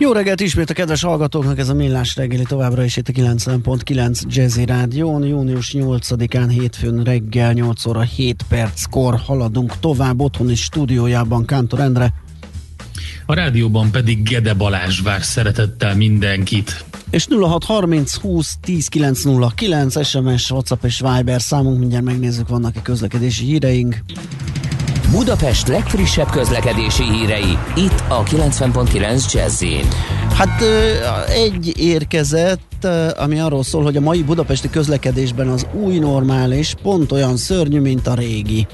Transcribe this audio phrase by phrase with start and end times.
[0.00, 4.20] Jó reggelt ismét a kedves hallgatóknak, ez a Millás reggeli továbbra is itt a 90.9
[4.28, 5.24] Jazzy Rádión.
[5.26, 12.14] Június 8-án hétfőn reggel 8 óra 7 perckor haladunk tovább otthoni stúdiójában Kántor Endre.
[13.26, 16.84] A rádióban pedig Gede Balázs vár szeretettel mindenkit.
[17.10, 23.96] És 0630 20 10 909 SMS, WhatsApp és Viber számunk, mindjárt megnézzük, vannak-e közlekedési híreink.
[25.10, 29.64] Budapest legfrissebb közlekedési hírei, itt a 90.9 jazz
[30.34, 30.62] Hát
[31.28, 32.86] egy érkezett,
[33.16, 38.06] ami arról szól, hogy a mai budapesti közlekedésben az új normális pont olyan szörnyű, mint
[38.06, 38.66] a régi.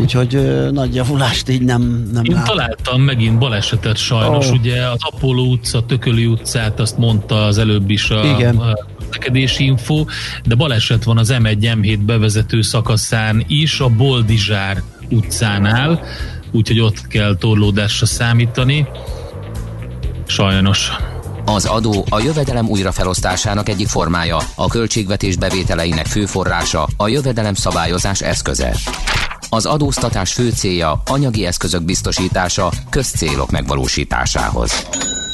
[0.00, 0.40] Úgyhogy
[0.72, 2.46] nagy javulást így nem, nem Én lát.
[2.46, 4.52] találtam megint balesetet sajnos, oh.
[4.52, 8.56] ugye az Apollo utca, Tököli utcát, azt mondta az előbb is a, Igen.
[8.56, 10.04] a közlekedési info,
[10.44, 16.00] de baleset van az M1 M7 bevezető szakaszán is, a Boldizsár utcánál,
[16.52, 18.86] úgyhogy ott kell torlódásra számítani.
[20.26, 20.92] Sajnos.
[21.44, 28.20] Az adó a jövedelem újrafelosztásának egyik formája, a költségvetés bevételeinek fő forrása, a jövedelem szabályozás
[28.20, 28.76] eszköze.
[29.50, 34.86] Az adóztatás fő célja anyagi eszközök biztosítása közcélok megvalósításához.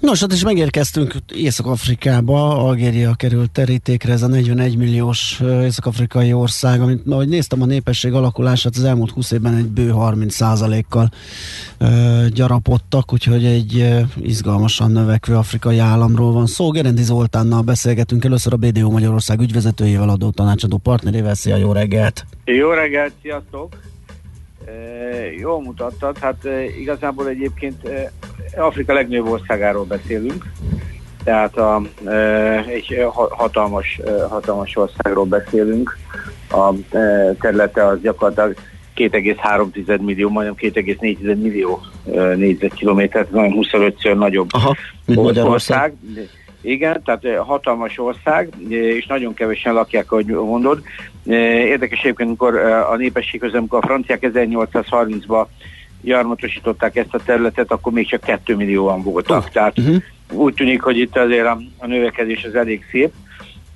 [0.00, 7.02] Nos, hát is megérkeztünk Észak-Afrikába, Algéria került terítékre, ez a 41 milliós észak-afrikai ország, amit
[7.08, 11.10] ahogy néztem a népesség alakulását, az elmúlt 20 évben egy bő 30% kal
[12.32, 16.70] gyarapodtak, úgyhogy egy ö, izgalmasan növekvő afrikai államról van szó.
[16.70, 21.34] Gerendi Zoltánnal beszélgetünk először a BDO Magyarország ügyvezetőjével, adó tanácsadó partnerével.
[21.34, 22.26] Szia, jó reggelt!
[22.44, 23.76] Jó reggelt, sziasztok!
[25.38, 26.36] Jól mutattad, hát
[26.80, 27.88] igazából egyébként
[28.56, 30.44] Afrika legnagyobb országáról beszélünk,
[31.24, 31.82] tehát a,
[32.66, 35.98] egy hatalmas, hatalmas országról beszélünk.
[36.50, 36.72] A
[37.40, 38.54] területe az gyakorlatilag
[38.96, 41.80] 2,3 millió, majdnem 2,4 millió
[42.36, 44.76] négyzetkilométer, nagyon 25-ször nagyobb Aha,
[45.48, 45.94] ország.
[46.60, 50.82] Igen, tehát hatalmas ország, és nagyon kevesen lakják, ahogy mondod.
[51.24, 55.46] Érdekes egyébként, amikor a népesség közben, amikor a franciák 1830-ban
[56.00, 59.44] gyarmatosították ezt a területet, akkor még csak 2 millióan voltak.
[59.44, 60.02] Uh, Tehát uh-huh.
[60.32, 63.12] úgy tűnik, hogy itt azért a, a növekedés az elég szép.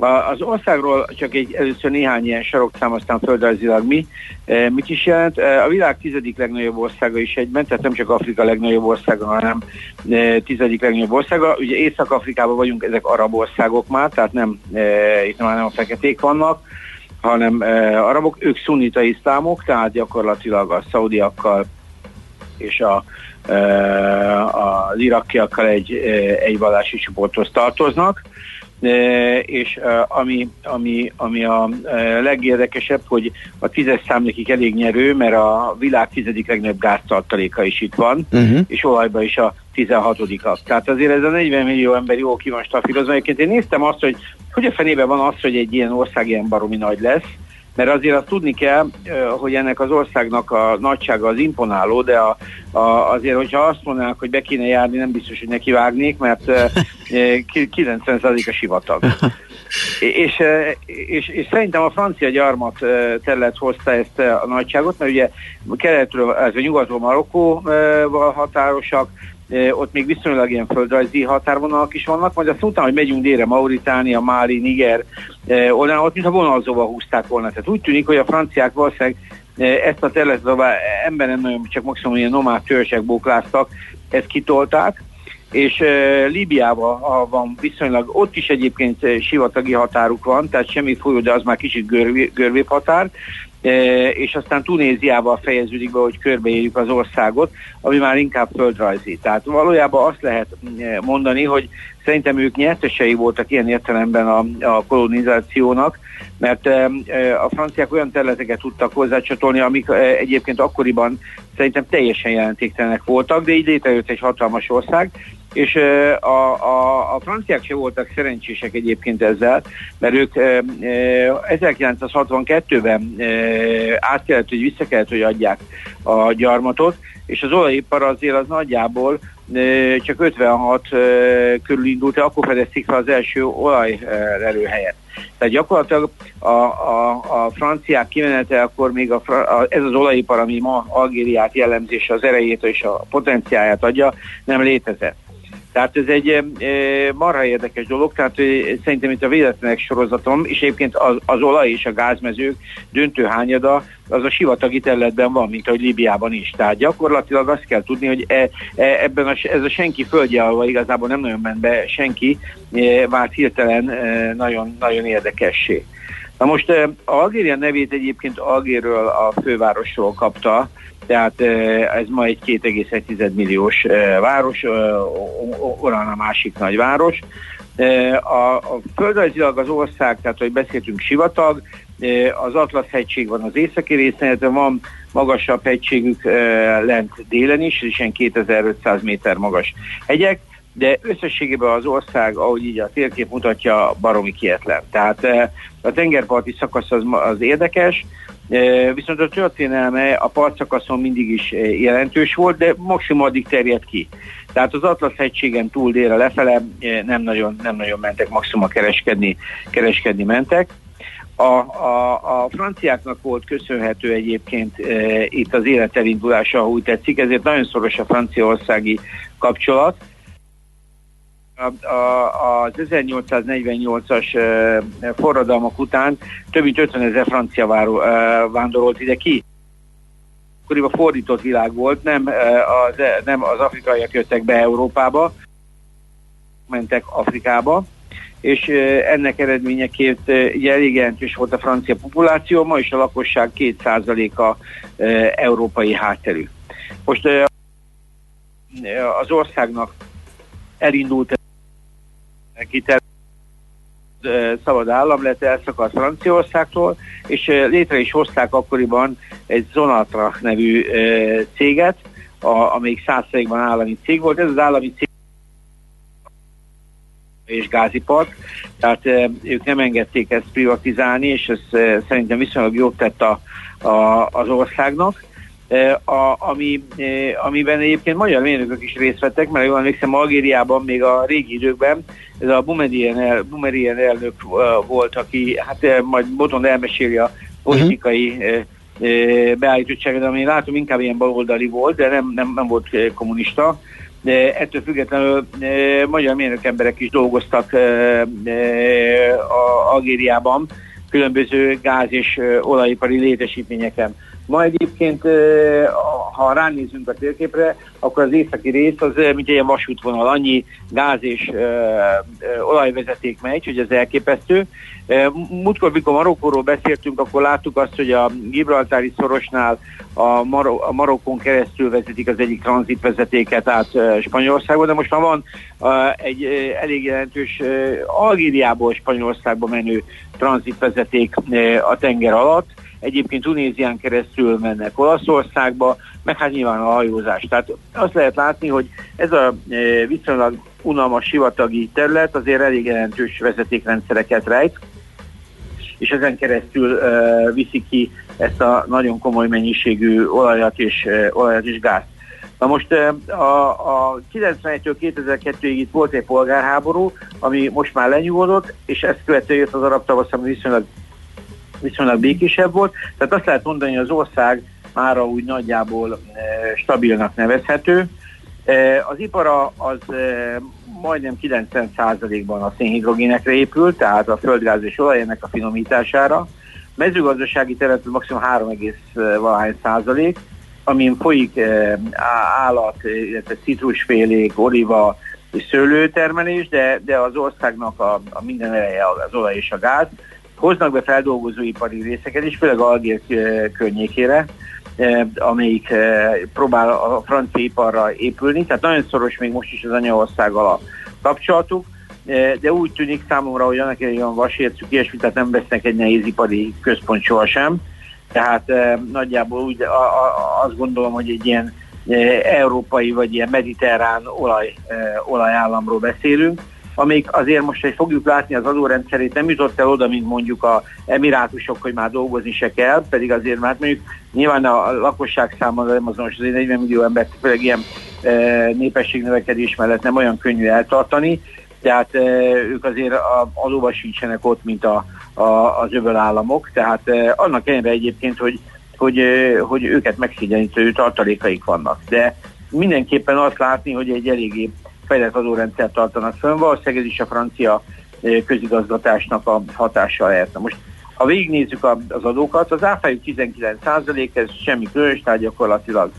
[0.02, 4.06] Az országról csak egy először néhány ilyen sarokszám, aztán földrajzilag mi.
[4.44, 5.38] E, mit is jelent?
[5.38, 9.62] E, a világ tizedik legnagyobb országa is egyben, tehát nem csak Afrika legnagyobb országa, hanem
[10.10, 11.56] e, tizedik legnagyobb országa.
[11.58, 14.60] Ugye Észak-Afrikában vagyunk, ezek arab országok már, tehát nem,
[15.28, 16.60] itt már nem a feketék vannak,
[17.20, 17.60] hanem
[17.94, 21.64] arabok, ők szunita iszlámok, tehát gyakorlatilag a szaudiakkal
[22.56, 23.04] és a,
[24.58, 25.92] az irakiakkal egy,
[26.44, 28.22] egy vallási csoporthoz tartoznak
[29.42, 31.68] és ami, ami, ami a
[32.22, 37.80] legérdekesebb, hogy a tízes szám nekik elég nyerő, mert a világ tizedik legnagyobb gáztartaléka is
[37.80, 38.60] itt van, uh-huh.
[38.66, 40.18] és olajban is a 16
[40.64, 43.12] Tehát azért ez a 40 millió ember jó ki van stafírozva.
[43.12, 44.16] Egyébként én néztem azt, hogy
[44.52, 47.24] hogy a fenében van az, hogy egy ilyen ország ilyen baromi nagy lesz,
[47.74, 48.86] mert azért azt tudni kell,
[49.38, 52.36] hogy ennek az országnak a nagysága az imponáló, de a,
[52.70, 56.42] a, azért, hogyha azt mondanák, hogy be kéne járni, nem biztos, hogy nekivágnék, mert
[57.08, 59.02] 90% a sivatag.
[60.00, 60.42] és,
[60.86, 62.78] és, és szerintem a francia gyarmat
[63.24, 65.30] terület hozta ezt a nagyságot, mert ugye
[65.76, 69.08] keletről, ez a nyugatról Marokkóval határosak,
[69.70, 74.20] ott még viszonylag ilyen földrajzi határvonalak is vannak, majd azt utána, hogy megyünk délre, Mauritánia,
[74.20, 75.04] Máli, Niger,
[75.70, 77.48] oldalán, ott mintha vonalzóval húzták volna.
[77.48, 79.16] Tehát úgy tűnik, hogy a franciák valószínűleg
[79.86, 80.58] ezt a területet,
[81.06, 83.68] ember nem nagyon, csak maximum ilyen nomád törzsek bókláztak,
[84.10, 85.02] ezt kitolták,
[85.50, 87.00] és uh, Líbiában
[87.30, 91.86] van viszonylag, ott is egyébként sivatagi határuk van, tehát semmi folyó, de az már kicsit
[92.34, 93.10] görvé, határ,
[94.12, 99.18] és aztán Tunéziával fejeződik be, hogy körbeérjük az országot, ami már inkább földrajzi.
[99.22, 100.46] Tehát valójában azt lehet
[101.00, 101.68] mondani, hogy
[102.04, 105.98] szerintem ők nyertesei voltak ilyen értelemben a, a kolonizációnak,
[106.38, 106.66] mert
[107.44, 109.88] a franciák olyan területeket tudtak hozzácsatolni, amik
[110.18, 111.18] egyébként akkoriban
[111.56, 115.10] szerintem teljesen jelentéktelenek voltak, de így létrejött egy hatalmas ország,
[115.52, 115.74] és
[116.20, 119.62] a, a, a franciák se voltak szerencsések egyébként ezzel,
[119.98, 123.16] mert ők 1962-ben
[123.98, 125.60] át kellett, hogy vissza kellett, hogy adják
[126.02, 126.96] a gyarmatot,
[127.26, 129.18] és az olajipar azért az nagyjából
[129.98, 130.88] csak 56
[131.62, 134.94] körül indult, akkor fedezték fel az első olajelőhelyet.
[135.38, 140.60] Tehát gyakorlatilag a, a, a franciák kimenete, akkor még a, a, ez az olajipar, ami
[140.60, 144.14] ma Algériát jellemzése az erejét és a potenciáját adja,
[144.44, 145.16] nem létezett.
[145.72, 146.42] Tehát ez egy e,
[147.14, 148.34] marha érdekes dolog, tehát
[148.84, 152.56] szerintem itt a véletlenek sorozatom, és egyébként az, az olaj és a gázmezők
[152.90, 156.50] döntő hányada az a sivatagi területben van, mint ahogy Líbiában is.
[156.56, 158.50] Tehát gyakorlatilag azt kell tudni, hogy e, e,
[159.02, 162.38] ebben a, ez a senki földje, ahol igazából nem nagyon ment be senki,
[162.72, 165.84] e, vált hirtelen e, nagyon, nagyon érdekessé.
[166.38, 170.70] Na most e, Algéria nevét egyébként Algérről a fővárosról kapta,
[171.06, 171.40] tehát
[172.00, 173.86] ez ma egy 2,1 milliós
[174.20, 174.64] város,
[175.80, 177.18] Orán a másik nagy város.
[178.22, 181.62] A, a földrajzilag az ország, tehát hogy beszéltünk sivatag,
[182.46, 184.80] az Atlasz hegység van az északi részen, illetve van
[185.12, 186.22] magasabb hegységük
[186.84, 189.74] lent délen is, és ilyen 2500 méter magas
[190.06, 190.40] hegyek,
[190.72, 194.82] de összességében az ország, ahogy így a térkép mutatja, baromi kietlen.
[194.90, 195.26] Tehát
[195.80, 198.04] a tengerparti szakasz az, az érdekes,
[198.94, 204.08] Viszont a történelme a partszakaszon mindig is jelentős volt, de maximum addig terjed ki.
[204.52, 206.62] Tehát az Atlasz hegységen túl délre lefele
[207.06, 209.36] nem nagyon, nem nagyon mentek, maximum kereskedni,
[209.70, 210.70] kereskedni mentek.
[211.36, 212.12] A, a,
[212.44, 217.64] a franciáknak volt köszönhető egyébként e, itt az élet elindulása, ha úgy tetszik, ezért nagyon
[217.64, 218.98] szoros a franciaországi
[219.38, 219.96] kapcsolat
[221.62, 224.26] az 1848-as
[225.16, 226.18] forradalmak után
[226.50, 227.66] több mint 50 ezer francia
[228.52, 229.44] vándorolt ide ki.
[230.62, 232.26] Akkoriban fordított világ volt, nem
[232.88, 232.94] az,
[233.24, 235.32] nem az afrikaiak jöttek be Európába,
[236.68, 237.84] mentek Afrikába,
[238.40, 238.68] és
[239.06, 240.20] ennek eredményeként
[240.54, 244.56] ugye elég jelentős volt a francia populáció, ma is a lakosság 2%-a
[245.34, 246.48] európai hátterű.
[247.04, 247.28] Most
[249.20, 249.94] az országnak
[250.78, 251.40] elindult
[252.70, 253.00] kitel
[254.64, 260.86] szabad állam lett, elszakadt Franciaországtól, és létre is hozták akkoriban egy Zonatra nevű
[261.56, 261.96] céget,
[262.74, 264.38] amelyik százszerékban állami cég volt.
[264.38, 265.08] Ez az állami cég
[267.44, 268.34] és gázipart,
[268.78, 269.06] tehát
[269.42, 271.60] ők nem engedték ezt privatizálni, és ez
[272.08, 273.40] szerintem viszonylag jót tett a,
[273.88, 275.24] a, az országnak
[276.04, 276.84] a, ami,
[277.42, 282.04] amiben egyébként magyar mérnökök is részt vettek, mert jól emlékszem, Algériában még a régi időkben
[282.42, 284.42] ez a Bumerien, el, Bumerien elnök
[284.86, 287.30] volt, aki hát majd boton elmeséli a
[287.62, 289.58] politikai uh-huh.
[289.58, 293.80] beállítottságot, ami látom inkább ilyen baloldali volt, de nem, nem, nem volt kommunista.
[294.20, 300.66] De ettől függetlenül e, magyar mérnök emberek is dolgoztak e, e, a Algériában
[301.10, 304.14] különböző gáz- és olajipari létesítményeken.
[304.52, 305.22] Ma egyébként,
[306.32, 311.50] ha ránézünk a térképre, akkor az északi rész az mint egy vasútvonal, annyi gáz és
[312.68, 314.64] olajvezeték megy, hogy ez elképesztő.
[315.48, 319.78] Múltkor, mikor Marokkóról beszéltünk, akkor láttuk azt, hogy a Gibraltári szorosnál
[320.14, 323.88] a, Mar- a Marokkon keresztül vezetik az egyik tranzitvezetéket át
[324.20, 325.44] Spanyolországba, de most már van
[326.16, 326.44] egy
[326.80, 327.60] elég jelentős
[328.06, 330.02] Algériából Spanyolországba menő
[330.38, 331.36] tranzitvezeték
[331.90, 332.68] a tenger alatt,
[333.02, 337.46] egyébként Tunézián keresztül mennek Olaszországba, meg hát nyilván a hajózás.
[337.48, 343.38] Tehát azt lehet látni, hogy ez a e, viszonylag unalmas sivatagi terület azért elég jelentős
[343.38, 344.78] vezetékrendszereket rejt,
[345.98, 351.64] és ezen keresztül uh, viszi ki ezt a nagyon komoly mennyiségű olajat és, uh, olajat
[351.64, 352.06] és gázt.
[352.58, 352.92] Na most
[353.26, 359.58] a, a 91-től 2002-ig itt volt egy polgárháború, ami most már lenyugodott, és ezt követően
[359.58, 360.84] jött az arab tavasz, ami viszonylag
[361.82, 364.62] viszonylag békésebb volt, tehát azt lehet mondani, hogy az ország
[364.94, 366.38] már úgy nagyjából e,
[366.76, 368.06] stabilnak nevezhető.
[368.64, 370.60] E, az ipara az e,
[371.02, 376.48] majdnem 90%-ban a szénhidrogénekre épült, tehát a földgáz és olajének a finomítására.
[376.94, 378.78] Mezőgazdasági terület maximum 3,
[379.14, 380.38] valahány százalék,
[380.84, 381.60] amin folyik
[382.66, 385.18] állat, illetve citrusfélék, oliva
[385.52, 390.06] és szőlőtermelés, de, de az országnak a, a minden eleje az olaj és a gáz
[390.62, 393.20] hoznak be feldolgozóipari részeket is, főleg Algér
[393.72, 394.46] környékére,
[395.36, 395.94] amelyik
[396.52, 400.80] próbál a francia iparra épülni, tehát nagyon szoros még most is az anyaországgal a
[401.22, 401.86] kapcsolatuk,
[402.60, 406.74] de úgy tűnik számomra, hogy annak egy olyan vasércük, ilyesmi, tehát nem vesznek egy nehézipari
[406.80, 407.76] központ sohasem,
[408.32, 408.72] tehát
[409.12, 409.76] nagyjából úgy
[410.64, 411.74] azt gondolom, hogy egy ilyen
[412.42, 414.74] európai vagy ilyen mediterrán olaj,
[415.26, 416.60] olajállamról beszélünk,
[416.94, 420.82] amik azért most, hogy fogjuk látni az adórendszerét, nem jutott el oda, mint mondjuk a
[421.06, 424.00] emirátusok, hogy már dolgozni se kell, pedig azért már mondjuk
[424.32, 427.84] nyilván a lakosság számára nem azonos, azért 40 millió embert, főleg ilyen
[428.22, 428.30] e,
[428.72, 431.42] népességnövekedés mellett nem olyan könnyű eltartani,
[431.80, 432.20] tehát e,
[432.54, 437.68] ők azért a, adóba sincsenek ott, mint a, a, az öböl államok, tehát e, annak
[437.68, 438.58] ellenére egyébként, hogy,
[438.96, 439.22] hogy,
[439.60, 442.00] hogy őket megszigyenítő tartalékaik vannak.
[442.08, 442.36] De
[442.70, 444.70] mindenképpen azt látni, hogy egy eléggé
[445.12, 447.82] fejlett adórendszert tartanak fönn, valószínűleg ez is a francia
[448.46, 450.58] közigazgatásnak a hatása lehet.
[450.58, 450.76] Most
[451.14, 456.10] ha végignézzük az adókat, az áfájuk 19% ez semmi különös, tehát gyakorlatilag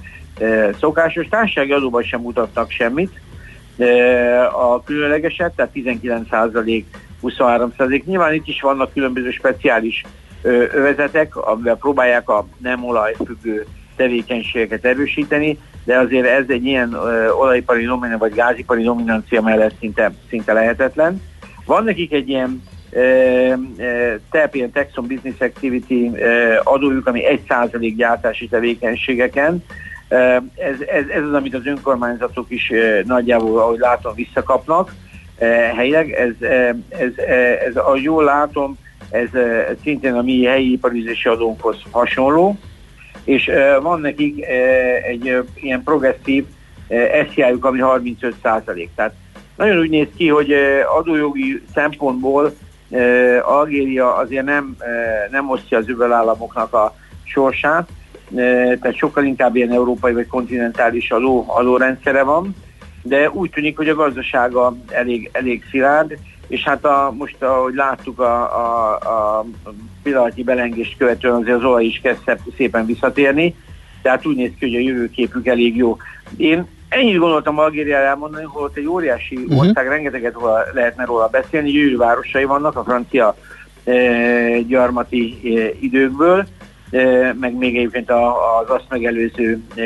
[0.80, 1.28] szokásos.
[1.28, 3.22] Társasági adóban sem mutattak semmit,
[4.52, 6.84] a különlegeset, tehát 19%
[7.22, 7.74] 23
[8.06, 10.04] Nyilván itt is vannak különböző speciális
[10.74, 16.94] övezetek, amivel próbálják a nem olajfüggő tevékenységeket erősíteni, de azért ez egy ilyen
[17.40, 21.22] olajipari dominancia vagy gázipari dominancia mellett szinte, szinte lehetetlen.
[21.66, 22.64] Van nekik egy ilyen
[24.32, 26.12] TEP, ilyen Tax on Business Activity
[26.64, 29.64] adójuk, ami 1% gyártási tevékenységeken.
[30.08, 32.72] Ez, ez, ez az, amit az önkormányzatok is
[33.06, 34.94] nagyjából, ahogy látom, visszakapnak
[35.76, 36.12] helyileg.
[36.12, 36.48] Ez,
[36.90, 37.18] ez,
[37.68, 38.78] ez, ahogy jól látom,
[39.10, 39.34] ez,
[39.70, 42.58] ez szintén a mi helyi iparizési adónkhoz hasonló
[43.24, 43.52] és
[43.82, 44.46] van nekik
[45.04, 46.46] egy ilyen progresszív
[47.30, 48.90] SZI-juk, ami 35 százalék.
[48.96, 49.14] Tehát
[49.58, 50.56] nagyon úgy néz ki, hogy
[50.98, 52.54] adójogi szempontból
[53.42, 54.76] Algéria azért nem,
[55.32, 57.90] nem osztja az államoknak a sorsát,
[58.36, 62.56] tehát sokkal inkább ilyen európai vagy kontinentális adó, adórendszere van,
[63.02, 66.18] de úgy tűnik, hogy a gazdasága elég, elég szilárd,
[66.54, 69.46] és hát a, most ahogy láttuk a, a, a
[70.04, 73.56] pillanatnyi belengést követően azért az olaj is kezd szépen visszatérni,
[74.02, 75.98] tehát úgy néz ki, hogy a jövőképük elég jó.
[76.38, 79.60] Én ennyit gondoltam Algériára elmondani, hogy ott egy óriási uh-huh.
[79.60, 83.36] ország, rengeteget róla, lehetne róla beszélni, gyönyörű városai vannak a francia
[83.84, 86.46] e, gyarmati e, időkből,
[86.92, 89.84] e, meg még egyébként a, az azt megelőző e,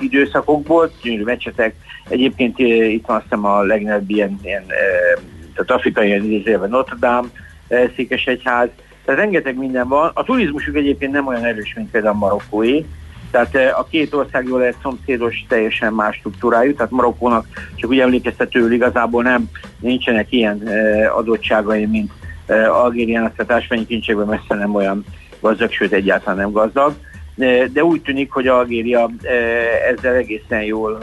[0.00, 1.74] időszakokból, gyönyörű mecsetek.
[2.08, 6.96] Egyébként e, itt van azt hiszem a legnagyobb ilyen, ilyen e, tehát afrikai idézőjelben Notre
[7.00, 7.28] Dame,
[7.68, 8.68] eh, Székesegyház,
[9.04, 10.10] tehát rengeteg minden van.
[10.14, 12.84] A turizmusuk egyébként nem olyan erős, mint például a marokkói,
[13.30, 18.00] tehát eh, a két ország jól lehet szomszédos, teljesen más struktúrájú, tehát Marokkónak csak úgy
[18.00, 19.50] emlékeztetőül igazából nem
[19.80, 22.12] nincsenek ilyen eh, adottságai, mint
[22.68, 25.04] Algériának, tehát ásványi kincsekben messze nem olyan
[25.40, 26.94] gazdag, sőt egyáltalán nem gazdag.
[27.72, 29.10] De úgy tűnik, hogy Algéria
[29.88, 30.98] ezzel egészen jól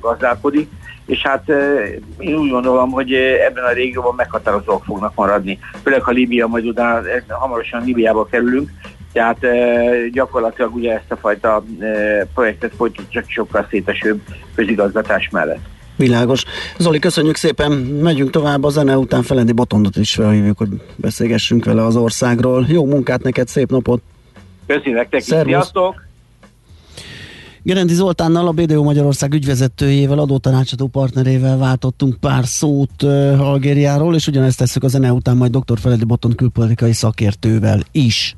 [0.00, 0.68] gazdálkodik
[1.10, 1.48] és hát
[2.18, 3.12] én úgy gondolom, hogy
[3.48, 5.58] ebben a régióban meghatározóak fognak maradni.
[5.82, 8.70] Főleg, ha Líbia majd utána hamarosan Líbiába kerülünk,
[9.12, 9.38] tehát
[10.12, 11.64] gyakorlatilag ugye ezt a fajta
[12.34, 14.20] projektet folytatjuk csak sokkal szétesőbb
[14.54, 15.64] közigazgatás mellett.
[15.96, 16.44] Világos.
[16.78, 21.84] Zoli, köszönjük szépen, megyünk tovább, a zene után Felendi Botondot is felhívjuk, hogy beszélgessünk vele
[21.84, 22.66] az országról.
[22.68, 24.02] Jó munkát neked, szép napot!
[24.66, 26.08] Köszönjük nektek, sziasztok!
[27.62, 34.58] Gerendi Zoltánnal, a BDO Magyarország ügyvezetőjével, adótanácsadó partnerével váltottunk pár szót uh, Algériáról, és ugyanezt
[34.58, 35.78] tesszük a zene után majd dr.
[35.78, 38.36] Feledi Boton külpolitikai szakértővel is.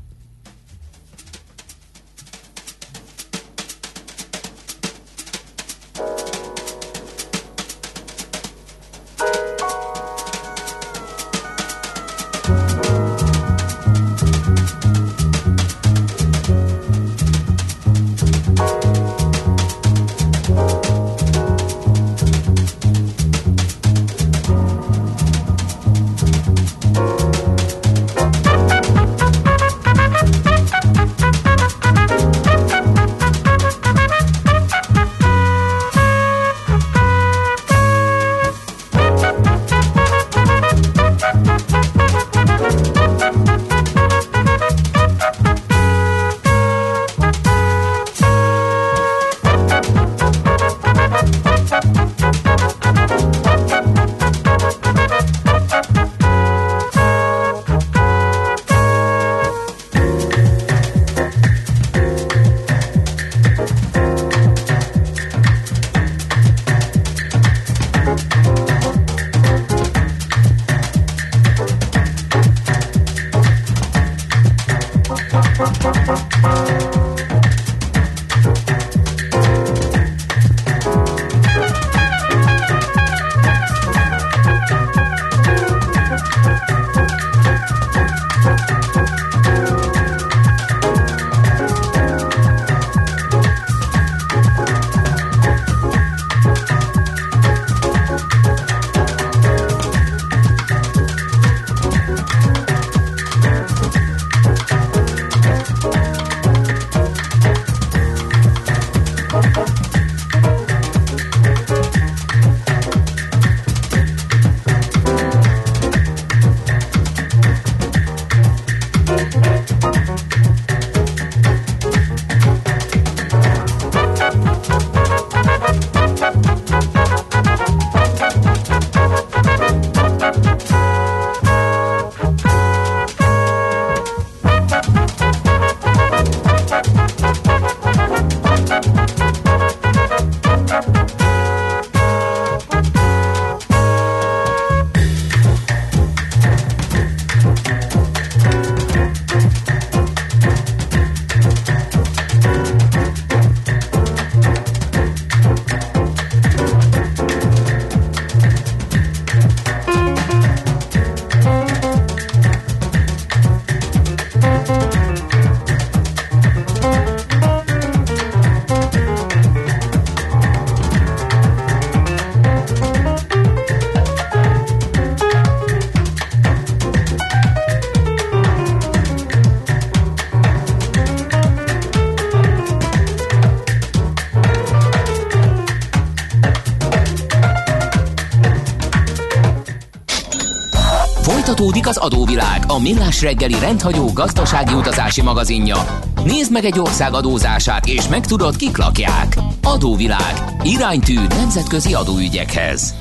[191.92, 196.00] Az adóvilág, a millás reggeli rendhagyó gazdasági utazási magazinja.
[196.24, 199.36] Nézd meg egy ország adózását, és megtudod, kik lakják.
[199.62, 200.56] Adóvilág.
[200.62, 202.94] Iránytű nemzetközi adóügyekhez.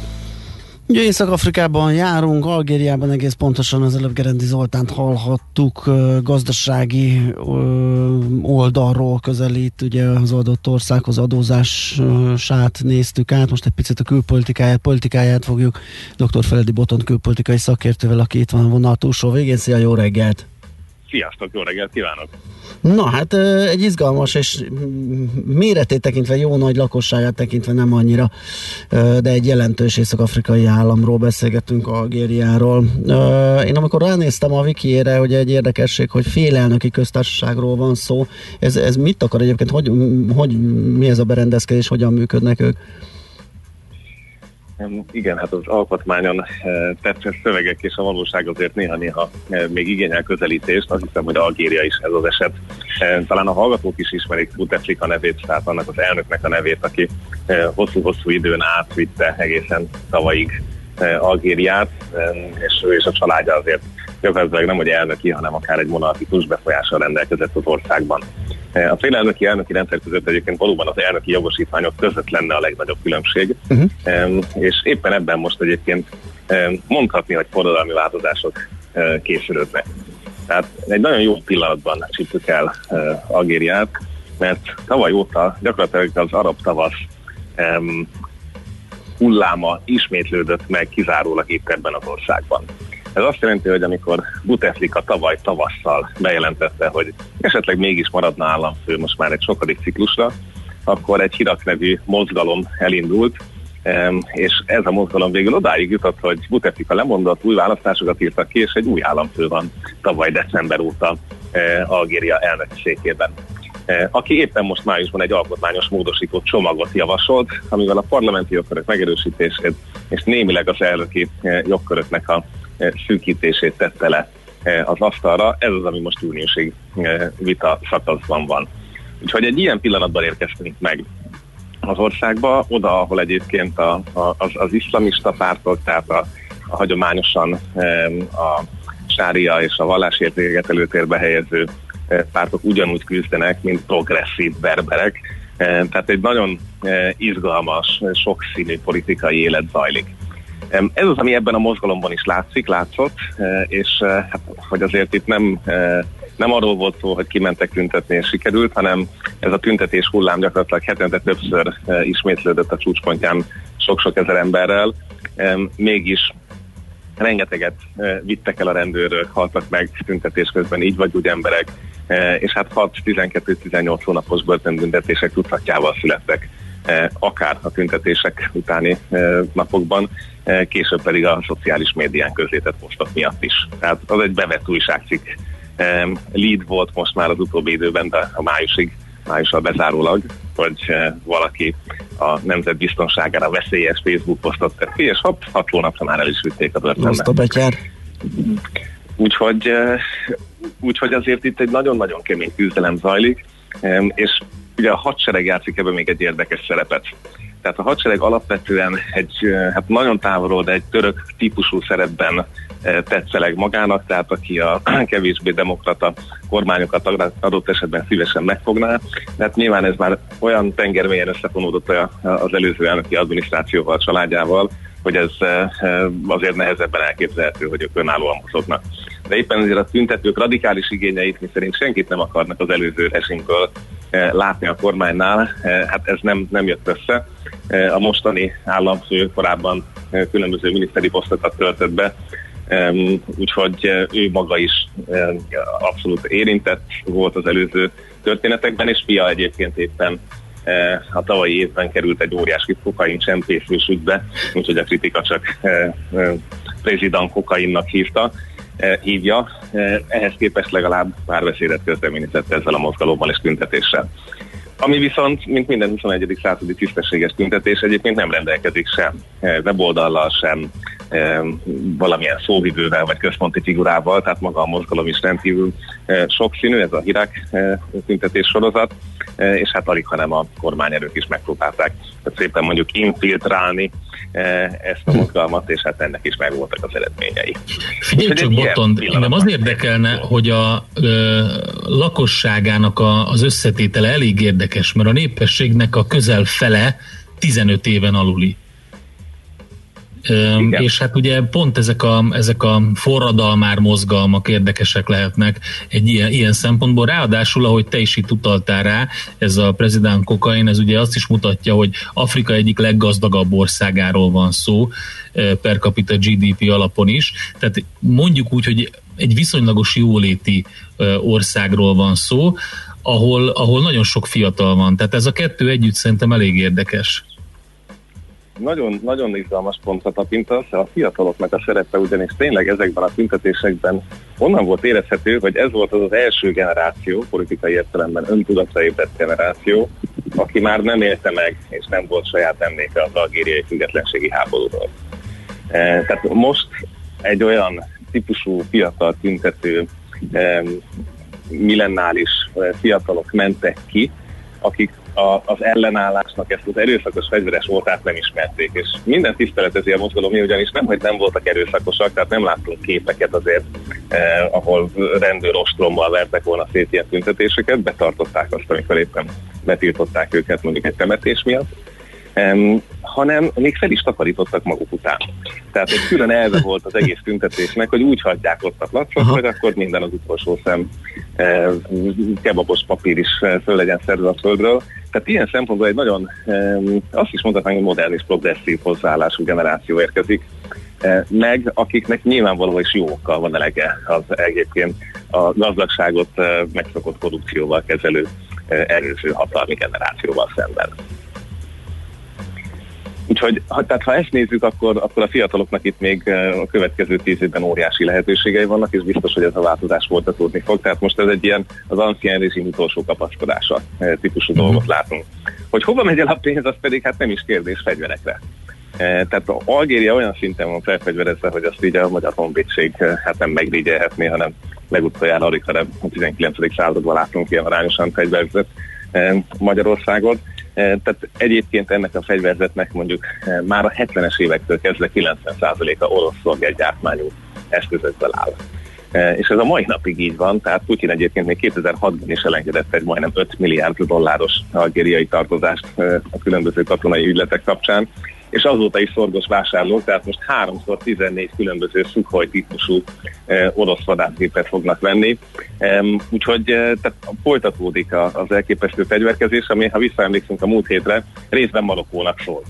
[0.93, 5.89] Észak-Afrikában járunk, Algériában egész pontosan az előbb Gerendi Zoltánt hallhattuk,
[6.24, 7.33] gazdasági
[8.41, 15.45] oldalról közelít, ugye az adott országhoz adózását néztük át, most egy picit a külpolitikáját, politikáját
[15.45, 15.79] fogjuk
[16.17, 16.43] dr.
[16.43, 19.57] Feledi Botont külpolitikai szakértővel, aki itt van a vonal túlsó végén.
[19.57, 20.45] Szia, jó reggelt!
[21.11, 22.27] Sziasztok, jó reggelt kívánok!
[22.81, 23.33] Na hát
[23.69, 24.63] egy izgalmas és
[25.45, 28.31] méretét tekintve jó nagy lakosságát tekintve nem annyira,
[28.89, 32.85] de egy jelentős észak-afrikai államról beszélgetünk, Algériáról.
[33.65, 38.27] Én amikor ránéztem a wikiére, hogy egy érdekesség, hogy félelnöki köztársaságról van szó,
[38.59, 39.91] ez, ez mit akar egyébként, hogy,
[40.35, 40.59] hogy
[40.97, 42.77] mi ez a berendezkedés, hogyan működnek ők?
[45.11, 46.48] Igen, hát az alkotmányon eh,
[47.01, 50.91] tetszett szövegek és a valóság azért néha-néha eh, még igényel közelítést.
[50.91, 52.51] Azt hiszem, hogy Algéria is ez az eset.
[53.00, 57.07] Eh, talán a hallgatók is ismerik Bouteflika nevét, tehát annak az elnöknek a nevét, aki
[57.75, 60.63] hosszú-hosszú időn átvitte egészen tavalyig
[61.20, 61.89] Algériát,
[62.67, 63.81] és ő és a családja azért
[64.22, 68.22] gyakorlatilag nem hogy elnöki, hanem akár egy monarchikus befolyással rendelkezett az országban.
[68.74, 73.55] A félelnöki elnöki rendszer között egyébként valóban az elnöki jogosítványok között lenne a legnagyobb különbség,
[73.70, 74.44] uh-huh.
[74.53, 76.07] és éppen ebben most egyébként
[76.88, 78.68] mondhatni, hogy forradalmi változások
[79.24, 79.86] készülődnek.
[80.48, 82.75] Tehát egy nagyon jó pillanatban csíptük el
[83.27, 83.98] Algériát,
[84.40, 86.98] mert tavaly óta gyakorlatilag az arab tavasz
[89.18, 92.64] hulláma ismétlődött meg kizárólag itt ebben az országban.
[93.13, 99.17] Ez azt jelenti, hogy amikor Buteflika tavaly tavasszal bejelentette, hogy esetleg mégis maradna államfő most
[99.17, 100.31] már egy sokadik ciklusra,
[100.83, 103.35] akkor egy Hirak nevű mozgalom elindult,
[104.31, 108.71] és ez a mozgalom végül odáig jutott, hogy Buteflika lemondott, új választásokat írtak ki, és
[108.74, 109.71] egy új államfő van
[110.01, 111.15] tavaly december óta
[111.51, 113.33] eh, Algéria elnökségében.
[113.85, 119.75] Eh, aki éppen most májusban egy alkotmányos módosító csomagot javasolt, amivel a parlamenti jogkörök megerősítését
[120.09, 122.43] és némileg az elnöki eh, jogköröknek a
[123.07, 124.31] szűkítését tette le
[124.85, 125.55] az asztalra.
[125.59, 126.74] Ez az, ami most júniusig
[127.37, 128.67] vita szakaszban van.
[129.22, 131.03] Úgyhogy egy ilyen pillanatban érkeztünk meg
[131.79, 136.25] az országba, oda, ahol egyébként a, a, az, az iszlamista pártok, tehát a,
[136.67, 137.53] a hagyományosan
[138.31, 138.61] a
[139.07, 141.67] sária és a vallásértékeket előtérbe helyező
[142.31, 145.20] pártok ugyanúgy küzdenek, mint progresszív berberek.
[145.57, 146.59] Tehát egy nagyon
[147.17, 150.05] izgalmas, sokszínű politikai élet zajlik.
[150.72, 155.14] Ez az, ami ebben a mozgalomban is látszik, látszott, e, és e, hát, hogy azért
[155.14, 156.05] itt nem, e,
[156.36, 160.84] nem arról volt szó, hogy kimentek tüntetni és sikerült, hanem ez a tüntetés hullám gyakorlatilag
[160.84, 163.46] hetente többször ismétlődött a csúcspontján
[163.77, 164.94] sok-sok ezer emberrel,
[165.75, 166.34] mégis
[167.18, 167.75] rengeteget
[168.22, 171.72] vittek el a rendőrök, haltak meg tüntetés közben így vagy úgy emberek,
[172.40, 176.50] és hát 6-12-18 hónapos börtönbüntetések tucatjával születtek
[177.20, 178.98] akár a tüntetések utáni
[179.53, 180.09] napokban,
[180.70, 183.67] később pedig a szociális médián közétett postok miatt is.
[183.79, 185.27] Tehát az egy bevett újságcikk
[186.31, 188.96] lead volt most már az utóbbi időben, de a májusig,
[189.27, 190.24] májussal bezárólag,
[190.55, 191.75] hogy valaki
[192.20, 196.75] a nemzetbiztonságára veszélyes Facebook posztot tett ki, és hopp, hat hónapra már el is vitték
[196.75, 197.09] a börtönbe.
[199.15, 199.72] Úgyhogy,
[200.79, 203.46] úgyhogy azért itt egy nagyon-nagyon kemény küzdelem zajlik,
[204.13, 204.41] és
[204.77, 207.05] ugye a hadsereg játszik ebben még egy érdekes szerepet.
[207.62, 209.38] Tehát a hadsereg alapvetően egy
[209.74, 212.46] hát nagyon távolról, de egy török típusú szerepben
[212.81, 216.14] tetszeleg magának, tehát aki a kevésbé demokrata
[216.50, 219.00] kormányokat adott esetben szívesen megfogná.
[219.38, 221.90] Tehát nyilván ez már olyan tengermélyen összefonódott
[222.22, 224.70] az előző elnöki adminisztrációval, családjával,
[225.03, 225.31] hogy ez
[226.27, 228.81] azért nehezebben elképzelhető, hogy ők önállóan mozognak.
[229.27, 233.72] De éppen ezért a tüntetők radikális igényeit, mi szerint senkit nem akarnak az előző rezsimből
[234.11, 237.27] látni a kormánynál, hát ez nem, nem jött össze.
[237.93, 239.85] A mostani államfő korábban
[240.31, 242.15] különböző miniszteri posztokat töltött be,
[243.37, 244.87] úgyhogy ő maga is
[245.79, 247.91] abszolút érintett volt az előző
[248.24, 250.19] történetekben, és fia egyébként éppen
[251.13, 255.57] a tavalyi évben került egy óriási kokain csempészős ügybe, úgyhogy a kritika csak
[256.81, 258.31] prezident kokainnak hívta,
[259.01, 259.50] hívja.
[260.07, 264.09] Ehhez képest legalább párbeszédet kezdeményezett ezzel a mozgalommal és tüntetéssel.
[264.77, 266.37] Ami viszont, mint minden 21.
[266.41, 270.72] századi tisztességes tüntetés, egyébként nem rendelkezik sem weboldallal, sem
[271.97, 275.74] valamilyen szóvivővel vagy központi figurával, tehát maga a mozgalom is rendkívül
[276.27, 277.47] sokszínű, ez a hírek
[278.05, 278.93] tüntetés sorozat,
[279.35, 281.93] és hát alig, hanem a kormányerők is megpróbálták
[282.24, 283.91] tehát szépen mondjuk infiltrálni
[284.81, 287.55] ezt a mozgalmat, és hát ennek is megvoltak az eredményei.
[288.00, 291.41] Figyelj csak, Botond, engem az érdekelne, hogy a ö,
[291.85, 296.97] lakosságának a, az összetétele elég érdekes, mert a népességnek a közel fele
[297.39, 298.55] 15 éven aluli.
[300.24, 300.81] Igen.
[300.81, 306.53] És hát ugye pont ezek a, ezek a forradalmár mozgalmak érdekesek lehetnek egy ilyen, ilyen
[306.53, 307.05] szempontból.
[307.05, 309.07] Ráadásul, ahogy te is itt utaltál rá,
[309.38, 314.51] ez a prezident kokain, ez ugye azt is mutatja, hogy Afrika egyik leggazdagabb országáról van
[314.51, 314.90] szó,
[315.62, 317.34] per capita GDP alapon is.
[317.60, 320.66] Tehát mondjuk úgy, hogy egy viszonylagos jóléti
[321.22, 322.55] országról van szó,
[323.01, 324.96] ahol, ahol nagyon sok fiatal van.
[324.96, 327.24] Tehát ez a kettő együtt szerintem elég érdekes
[328.61, 334.01] nagyon, nagyon izgalmas pontra tapintasz, a fiataloknak a szerepe ugyanis tényleg ezekben a tüntetésekben
[334.37, 339.89] onnan volt érezhető, hogy ez volt az az első generáció, politikai értelemben öntudatra ébredt generáció,
[340.35, 344.89] aki már nem élte meg, és nem volt saját emléke az algériai függetlenségi háborúról.
[345.67, 346.67] E, tehát most
[347.21, 349.87] egy olyan típusú fiatal tüntető,
[350.31, 350.63] e,
[351.50, 354.11] millennális e, fiatalok mentek ki,
[354.61, 359.97] akik a, az ellenállásnak ezt az erőszakos fegyveres voltát nem ismerték, és minden tiszteletezi a
[359.97, 363.63] mozgalom, ugyanis nem, hogy nem voltak erőszakosak, tehát nem láttunk képeket azért,
[364.07, 369.25] eh, ahol rendőr ostrommal vertek volna szét ilyen tüntetéseket, betartották azt, amikor éppen
[369.63, 371.69] betiltották őket mondjuk egy temetés miatt
[372.35, 375.17] um, hanem még fel is takarítottak maguk után.
[375.72, 379.46] Tehát egy külön elve volt az egész tüntetésnek, hogy úgy hagyják ott a placot, hogy
[379.46, 380.89] akkor minden az utolsó szem
[381.35, 381.70] e,
[382.41, 384.81] kebabos papír is e, föl legyen szedve a földről.
[385.11, 386.77] Tehát ilyen szempontból egy nagyon, e,
[387.11, 390.46] azt is mondhatnánk, hogy modern és progresszív hozzáállású generáció érkezik,
[391.00, 394.96] e, meg akiknek nyilvánvalóan is jókkal van elege az egyébként
[395.29, 398.27] a gazdagságot e, megszokott korrupcióval kezelő
[398.67, 400.89] e, erőső hatalmi generációval szemben.
[403.31, 407.15] Úgyhogy ha, tehát ha ezt nézzük, akkor, akkor a fiataloknak itt még eh, a következő
[407.15, 410.81] tíz évben óriási lehetőségei vannak, és biztos, hogy ez a változás folytatódni fog.
[410.81, 414.67] Tehát most ez egy ilyen az ancien rezsim utolsó kapaszkodása eh, típusú uh-huh.
[414.67, 415.24] dolgot látunk.
[415.70, 418.39] Hogy hova megy el a pénz, az pedig hát nem is kérdés fegyverekre.
[418.98, 423.37] Eh, tehát a Algéria olyan szinten van felfegyverezve, hogy azt így a magyar honvédség hát
[423.37, 424.53] nem megrigyelhetné, hanem
[424.89, 426.75] legutoljára alig, hanem a 19.
[426.75, 428.70] században látunk ilyen arányosan fegyverzett
[429.57, 430.37] Magyarországot.
[430.74, 436.36] Eh, tehát egyébként ennek a fegyverzetnek mondjuk eh, már a 70-es évektől kezdve 90%-a orosz
[436.44, 437.27] szolgáltgyártmányú
[437.70, 438.53] eszközökből áll.
[439.12, 442.94] Eh, és ez a mai napig így van, tehát Putyin egyébként még 2006-ban is elengedett
[442.94, 445.86] egy majdnem 5 milliárd dolláros algériai tartozást
[446.31, 448.10] a különböző katonai ügyletek kapcsán,
[448.51, 453.03] és azóta is szorgos vásárló, tehát most háromszor 14 különböző Sukhoi típusú
[453.46, 455.37] e, orosz vadászgépet fognak venni.
[455.77, 461.83] E, úgyhogy e, tehát folytatódik az elképesztő fegyverkezés, ami, ha visszaemlékszünk a múlt hétre, részben
[461.83, 462.64] Marokkónak szól.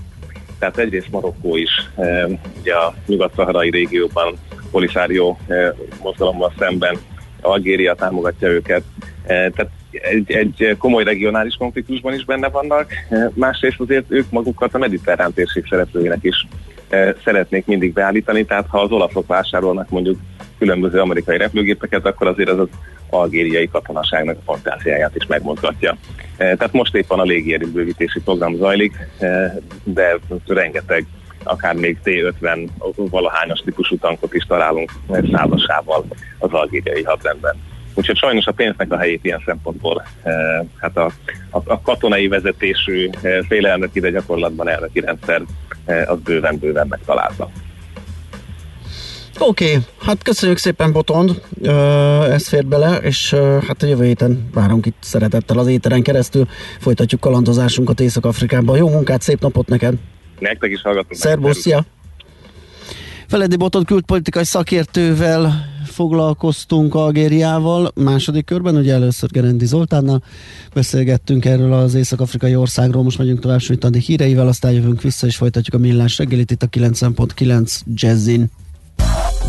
[0.58, 2.26] Tehát egyrészt Marokkó is e,
[2.60, 4.34] ugye a nyugat-szaharai régióban
[4.70, 6.96] Polisárió e, mozgalommal szemben
[7.40, 8.82] Algéria támogatja őket.
[9.26, 14.74] E, tehát egy, egy komoly regionális konfliktusban is benne vannak, e, másrészt azért ők magukat
[14.74, 16.46] a mediterrán térség szereplőinek is
[16.88, 20.18] e, szeretnék mindig beállítani, tehát ha az olaszok vásárolnak mondjuk
[20.58, 22.68] különböző amerikai repülőgépeket, akkor azért az az
[23.10, 25.96] algériai katonaságnak a fantáziáját is megmozgatja.
[26.36, 28.92] E, tehát most éppen a légierőbővítési program zajlik,
[29.84, 31.06] de rengeteg
[31.44, 34.92] akár még T-50 valahányos típusú tankot is találunk
[35.32, 36.04] százasával
[36.38, 37.56] az algériai hadrendben.
[37.94, 40.34] Úgyhogy sajnos a pénznek a helyét ilyen szempontból eh,
[40.78, 41.10] hát a,
[41.50, 45.42] a, a katonai vezetésű eh, félelnöki, de gyakorlatban elnöki rendszer
[45.84, 47.50] eh, az bőven-bőven megtalálta.
[49.38, 51.42] Oké, okay, hát köszönjük szépen Botond,
[52.30, 53.34] ez fért bele, és
[53.66, 58.76] hát a jövő héten várunk itt szeretettel az éteren keresztül, folytatjuk kalandozásunkat Észak-Afrikában.
[58.76, 59.94] Jó munkát, szép napot neked!
[60.38, 61.14] Nektek is hallgatunk.
[61.14, 61.84] Szerbusz, szia!
[63.26, 70.22] Feledi Botond külpolitikai szakértővel foglalkoztunk Algériával második körben, ugye először Gerendi Zoltánnal
[70.74, 75.74] beszélgettünk erről az észak-afrikai országról, most megyünk tovább Svitandi híreivel, aztán jövünk vissza és folytatjuk
[75.74, 78.50] a millás reggelit itt a 9.9 Jazzin.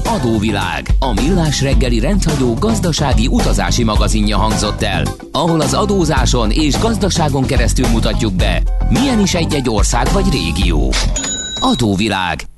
[0.03, 7.43] Adóvilág, a millás reggeli rendhagyó gazdasági utazási magazinja hangzott el, ahol az adózáson és gazdaságon
[7.43, 10.91] keresztül mutatjuk be, milyen is egy-egy ország vagy régió.
[11.59, 12.43] Adóvilág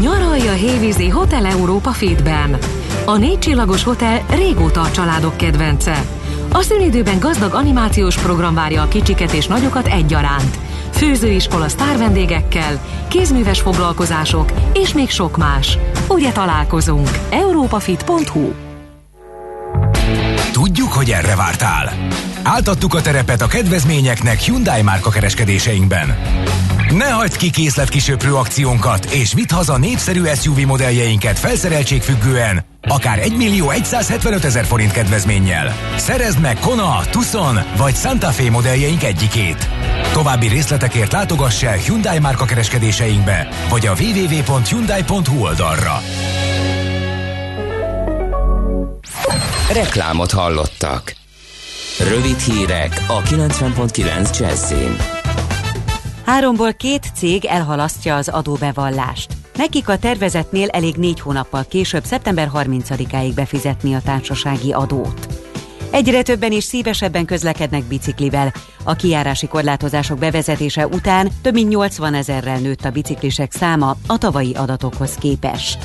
[0.00, 2.58] Nyaralja Hévízi Hotel Európa Fitben.
[3.04, 6.04] A négy csillagos hotel régóta a családok kedvence.
[6.52, 10.58] A szünidőben gazdag animációs program várja a kicsiket és nagyokat egyaránt.
[10.90, 15.78] Főzőiskola sztárvendégekkel, kézműves foglalkozások és még sok más.
[16.08, 17.08] Ugye találkozunk?
[17.30, 18.52] europafit.hu
[20.52, 21.92] Tudjuk, hogy erre vártál.
[22.46, 26.18] Áltattuk a terepet a kedvezményeknek Hyundai márka kereskedéseinkben.
[26.90, 33.36] Ne hagyd ki készletkisöprő akciónkat, és vidd haza népszerű SUV modelljeinket felszereltség függően, akár 1
[33.36, 35.72] millió 175 ezer forint kedvezménnyel.
[35.96, 39.68] Szerezd meg Kona, Tucson vagy Santa Fe modelljeink egyikét.
[40.12, 46.00] További részletekért látogass el Hyundai márka kereskedéseinkbe, vagy a www.hyundai.hu oldalra.
[49.72, 51.22] Reklámot hallottak.
[51.98, 54.96] Rövid hírek a 90.9 Jazzin.
[56.24, 59.32] Háromból két cég elhalasztja az adóbevallást.
[59.56, 65.26] Nekik a tervezetnél elég négy hónappal később, szeptember 30-áig befizetni a társasági adót.
[65.90, 68.52] Egyre többen és szívesebben közlekednek biciklivel.
[68.84, 74.54] A kijárási korlátozások bevezetése után több mint 80 ezerrel nőtt a biciklisek száma a tavalyi
[74.54, 75.78] adatokhoz képest.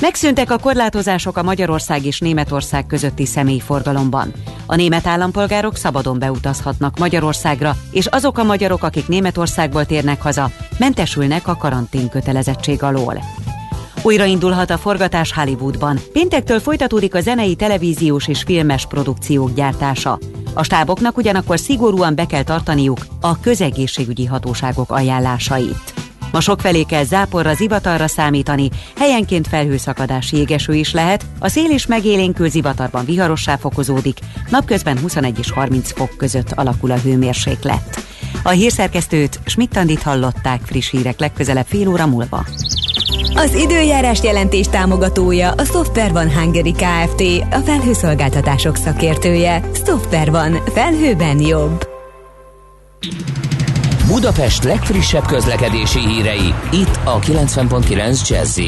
[0.00, 4.32] Megszűntek a korlátozások a Magyarország és Németország közötti személyforgalomban.
[4.66, 11.48] A német állampolgárok szabadon beutazhatnak Magyarországra, és azok a magyarok, akik Németországból térnek haza, mentesülnek
[11.48, 13.18] a karantén kötelezettség alól.
[14.02, 15.98] Újraindulhat a forgatás Hollywoodban.
[16.12, 20.18] Péntektől folytatódik a zenei, televíziós és filmes produkciók gyártása.
[20.54, 26.05] A stáboknak ugyanakkor szigorúan be kell tartaniuk a közegészségügyi hatóságok ajánlásait.
[26.32, 32.48] Ma sokfelé kell záporra, zivatarra számítani, helyenként felhőszakadási égeső is lehet, a szél is megélénkül
[32.48, 34.18] zivatarban viharossá fokozódik,
[34.50, 38.04] napközben 21 és 30 fok között alakul a hőmérséklet.
[38.42, 42.44] A hírszerkesztőt Schmidt-Tandit hallották friss hírek legközelebb fél óra múlva.
[43.34, 47.22] Az időjárás jelentés támogatója a Software van Hungary Kft.
[47.50, 49.70] A felhőszolgáltatások szakértője.
[49.86, 50.62] Software van.
[50.74, 51.86] Felhőben jobb.
[54.06, 58.60] Budapest legfrissebb közlekedési hírei, itt a 90.9 jazz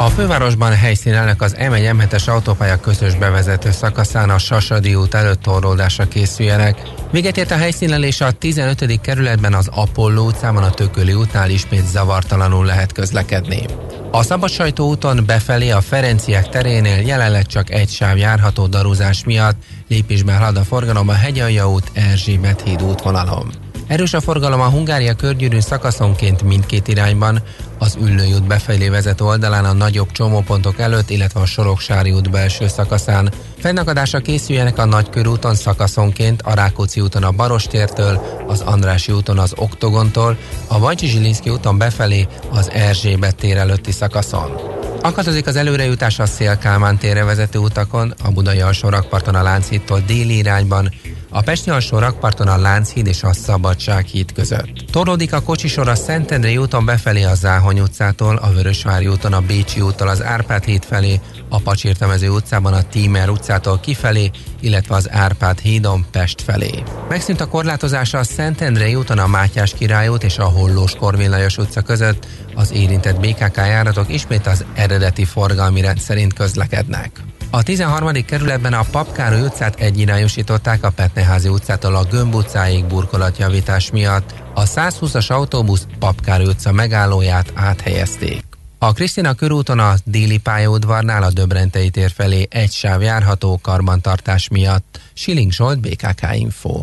[0.00, 6.82] a fővárosban helyszínelnek az M1-M7-es autópálya közös bevezető szakaszán a Sasadi út előtt torlódásra készüljenek.
[7.10, 9.00] Véget ért a helyszínelés a 15.
[9.00, 13.64] kerületben az Apollo utcában a Tököli útnál ismét zavartalanul lehet közlekedni.
[14.10, 19.56] A Szabadsajtó úton befelé a Ferenciek terénél jelenleg csak egy sáv járható darúzás miatt
[19.88, 23.69] lépésben halad a forgalom a Hegyalja út Erzsébet híd útvonalon.
[23.90, 27.42] Erős a forgalom a Hungária körgyűrűn szakaszonként mindkét irányban,
[27.80, 32.68] az Üllői út befelé vezető oldalán a nagyobb csomópontok előtt, illetve a Soroksári út belső
[32.68, 33.32] szakaszán.
[33.58, 40.36] Fennakadásra készüljenek a Nagykörúton szakaszonként, a Rákóczi úton a Barostértől, az Andrási úton az Oktogontól,
[40.66, 44.78] a Vajcsi Zsilinszki úton befelé az Erzsébet tér előtti szakaszon.
[45.02, 50.36] Akadozik az előrejutás a Szélkálmán térre vezető utakon, a Budai alsó rakparton a Lánchídtól déli
[50.36, 50.92] irányban,
[51.30, 54.68] a Pesti alsó rakparton a Lánchíd és a Szabadsághíd között.
[54.90, 57.34] Torlódik a kocsisor a Szentendrei úton befelé a
[57.70, 62.72] Záhony utcától, a Vörösvári úton a Bécsi úttól az Árpád híd felé, a Pacsirtemező utcában
[62.72, 64.30] a Tímer utcától kifelé,
[64.60, 66.82] illetve az Árpád hídon Pest felé.
[67.08, 71.56] Megszűnt a korlátozása a Szentendrei úton a Mátyás Király út és a Hollós Korvin Lajos
[71.56, 77.20] utca között, az érintett BKK járatok ismét az eredeti forgalmi rend szerint közlekednek.
[77.52, 78.12] A 13.
[78.24, 84.34] kerületben a Papkároly utcát egyirányosították a Petneházi utcától a Gömb utcáig burkolatjavítás miatt.
[84.54, 88.44] A 120-as autóbusz Papkároly utca megállóját áthelyezték.
[88.78, 95.00] A Krisztina körúton a déli pályaudvarnál a Döbrentei tér felé egy sáv járható karbantartás miatt.
[95.12, 96.82] Siling Zsolt, BKK Info.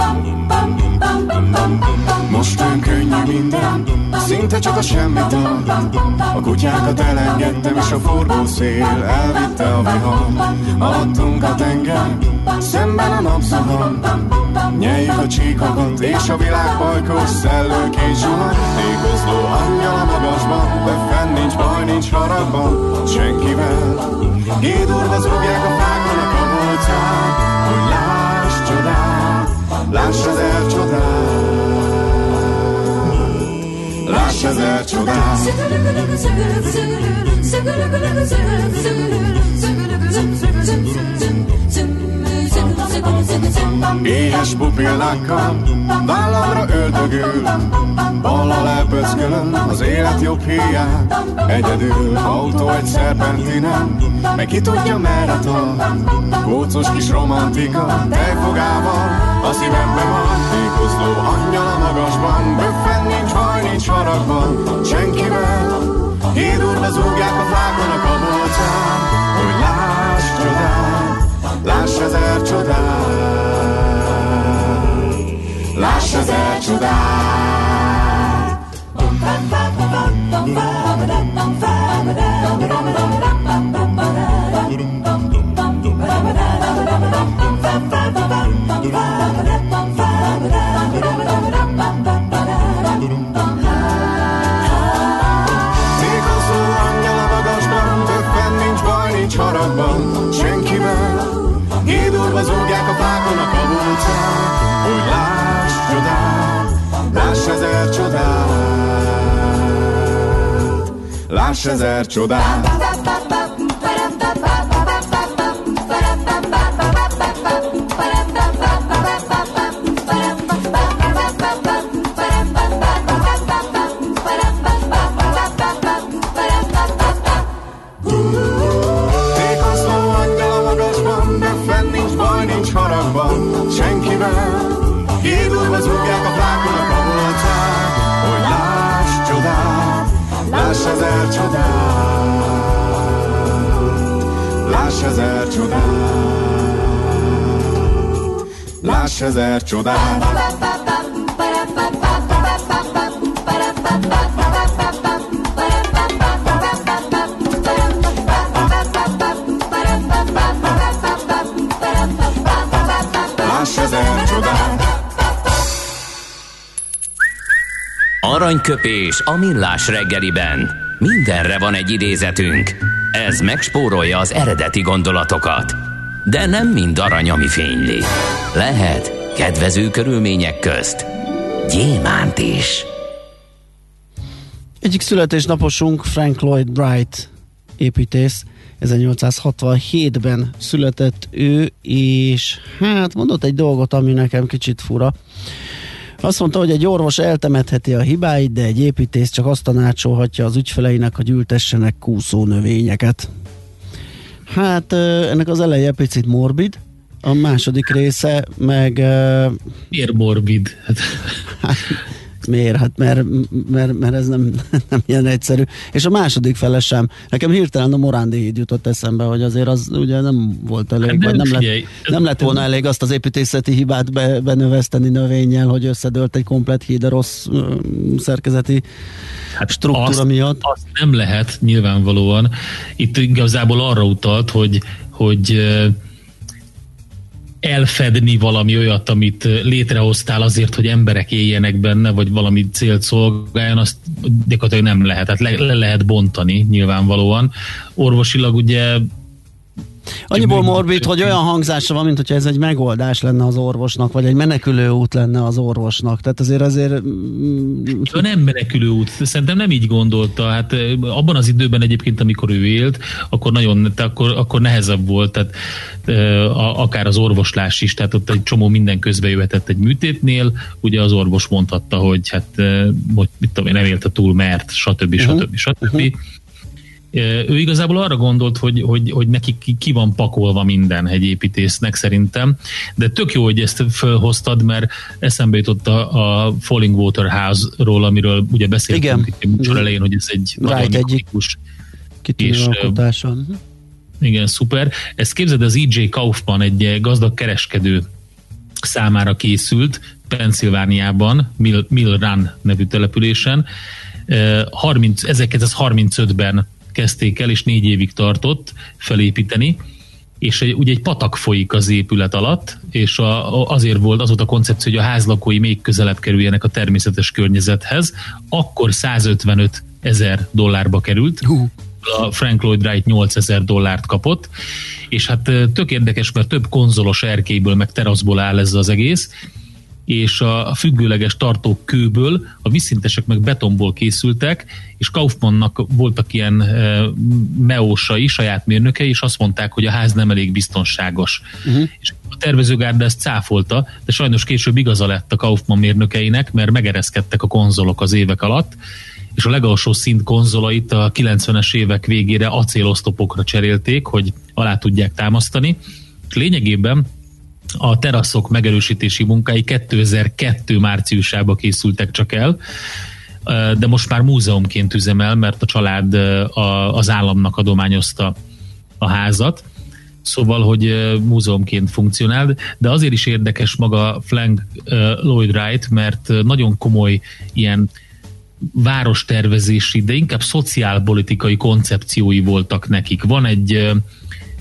[2.41, 3.83] Most olyan könnyű minden,
[4.27, 5.33] Szinte csak a semmit
[6.35, 10.55] A kutyákat elengedtem, és a forgó szél elvitte a vihar.
[10.79, 12.17] Alattunk a tenger,
[12.59, 13.99] szemben a napszahar.
[14.79, 18.55] Nyeljük a csíkokat, és a világ bajkos szellőként zsuhar.
[18.75, 24.09] Tékozló angyal a magasban, de fenn nincs baj, nincs haragban, senkivel.
[24.59, 27.35] Gédurva zúgják a fákon a kabolcát,
[27.67, 29.49] hogy láss csodát,
[29.91, 30.70] láss ezer csodát.
[34.41, 35.61] Láss ezer csodát
[44.03, 45.61] Éhes pupillákkal
[46.05, 47.43] Vállamra öldögül.
[48.21, 51.07] Balla lepöckölöm Az élet jobb hiány
[51.47, 53.97] Egyedül Autó egy szerpentinen
[54.35, 55.83] Meg ki tudja merre tart
[56.43, 59.09] Kócos kis romantika Tejfogával
[59.43, 60.39] A szívembe van.
[60.51, 64.83] Tékozló angyal a magasban Böffen nincs baj, nincs haragban.
[64.85, 65.81] Senkivel
[66.33, 68.99] Hídurva zúgják a flákon a kabolcán
[69.37, 71.29] Hogy láss csodát
[71.63, 72.80] Láss ezer csodát
[76.61, 77.20] Láss
[111.65, 113.00] ezer csodát.
[149.21, 150.25] Láss ezer csodát.
[168.21, 170.69] Aranyköpés a millás reggeliben.
[170.99, 172.75] Mindenre van egy idézetünk.
[173.11, 175.90] Ez megspórolja az eredeti gondolatokat.
[176.25, 177.99] De nem mind arany, ami fényli.
[178.55, 181.05] Lehet kedvező körülmények közt
[181.69, 182.85] gyémánt is.
[184.79, 187.29] Egyik születésnaposunk Frank Lloyd Wright
[187.77, 188.43] építész,
[188.81, 195.13] 1867-ben született ő, és hát mondott egy dolgot, ami nekem kicsit fura.
[196.19, 200.55] Azt mondta, hogy egy orvos eltemetheti a hibáit, de egy építész csak azt tanácsolhatja az
[200.55, 203.29] ügyfeleinek, hogy ültessenek kúszó növényeket.
[204.53, 206.77] Hát ennek az eleje picit morbid,
[207.21, 208.93] a második része meg...
[209.89, 210.69] Miért morbid?
[210.85, 210.97] Hát,
[212.47, 212.77] Miért?
[212.77, 213.23] Hát mert,
[213.71, 214.51] mert, mert ez nem,
[214.89, 215.63] nem ilyen egyszerű.
[215.91, 217.07] És a második fele sem.
[217.29, 221.23] Nekem hirtelen a Morándi híd jutott eszembe, hogy azért az ugye nem volt elég, hát
[221.23, 225.85] vagy nem, lett, nem lett volna elég azt az építészeti hibát be, benöveszteni növényel, hogy
[225.85, 227.63] összedőlt egy komplet híd a rossz uh,
[228.17, 228.83] szerkezeti
[229.55, 230.59] hát struktúra azt, miatt.
[230.61, 232.49] Azt nem lehet nyilvánvalóan.
[232.95, 235.61] Itt igazából arra utalt, hogy, hogy
[237.61, 243.95] elfedni valami olyat, amit létrehoztál azért, hogy emberek éljenek benne, vagy valami célt szolgáljon, azt
[244.47, 245.25] gyakorlatilag nem lehet.
[245.25, 247.51] Tehát le, le lehet bontani nyilvánvalóan.
[247.93, 248.97] Orvosilag ugye
[250.27, 254.25] Annyiból morbid, hogy olyan hangzása van, mint hogyha ez egy megoldás lenne az orvosnak, vagy
[254.25, 256.21] egy menekülő út lenne az orvosnak.
[256.21, 257.03] Tehát azért azért...
[258.13, 259.09] Ja, nem menekülő út.
[259.21, 260.49] Szerintem nem így gondolta.
[260.49, 262.99] Hát abban az időben egyébként, amikor ő élt,
[263.29, 265.55] akkor nagyon, akkor, akkor nehezebb volt, tehát
[266.77, 271.11] akár az orvoslás is, tehát ott egy csomó minden közbe jöhetett egy műtétnél, ugye az
[271.11, 272.47] orvos mondhatta, hogy hát
[273.15, 275.19] hogy, mit tudom én, nem élte túl, mert stb.
[275.19, 275.55] stb.
[275.55, 275.55] stb.
[275.55, 276.15] stb.
[277.47, 282.55] Ő igazából arra gondolt, hogy, hogy, hogy neki ki van pakolva minden egy építésznek szerintem,
[282.95, 288.45] de tök jó, hogy ezt felhoztad, mert eszembe jutott a, a Falling Water House-ról, amiről
[288.51, 291.57] ugye beszéltünk itt a műsor elején, hogy ez egy right, nagyon ikonikus
[292.35, 293.37] és alkotása.
[294.19, 294.91] Igen, szuper.
[295.15, 296.09] Ezt képzeld, az E.J.
[296.09, 298.03] Kaufman egy gazdag kereskedő
[298.81, 303.65] számára készült Pennsylvániában, Mill, Mill Run nevű településen,
[304.71, 309.77] 30, 1935-ben kezdték el, és négy évig tartott felépíteni,
[310.41, 314.41] és egy, ugye egy patak folyik az épület alatt, és a, azért volt az volt
[314.41, 318.13] a koncepció, hogy a házlakói még közelebb kerüljenek a természetes környezethez,
[318.49, 321.41] akkor 155 ezer dollárba került.
[322.19, 324.49] A Frank Lloyd Wright 8000 dollárt kapott,
[325.09, 329.29] és hát tök érdekes, mert több konzolos erkélyből, meg teraszból áll ez az egész,
[330.11, 334.65] és a függőleges tartók kőből, a vízszintesek meg betonból készültek,
[334.97, 337.03] és Kaufmannnak voltak ilyen e,
[337.57, 341.41] meósai, saját mérnökei, és azt mondták, hogy a ház nem elég biztonságos.
[341.65, 341.89] Uh-huh.
[341.99, 347.43] És a tervezőgárda ezt cáfolta, de sajnos később igaza lett a Kaufmann mérnökeinek, mert megereszkedtek
[347.43, 348.73] a konzolok az évek alatt,
[349.33, 355.77] és a legalsó szint konzolait a 90-es évek végére acélosztopokra cserélték, hogy alá tudják támasztani.
[356.33, 357.05] Lényegében
[357.77, 362.57] a teraszok megerősítési munkái 2002 márciusába készültek csak el,
[363.77, 366.13] de most már múzeumként üzemel, mert a család
[366.91, 368.35] az államnak adományozta
[368.97, 369.63] a házat.
[370.21, 374.65] Szóval, hogy múzeumként funkcionál, de azért is érdekes maga Frank
[375.21, 377.21] Lloyd Wright, mert nagyon komoly
[377.53, 377.89] ilyen
[378.73, 383.23] várostervezési, de inkább szociálpolitikai koncepciói voltak nekik.
[383.23, 383.91] Van egy,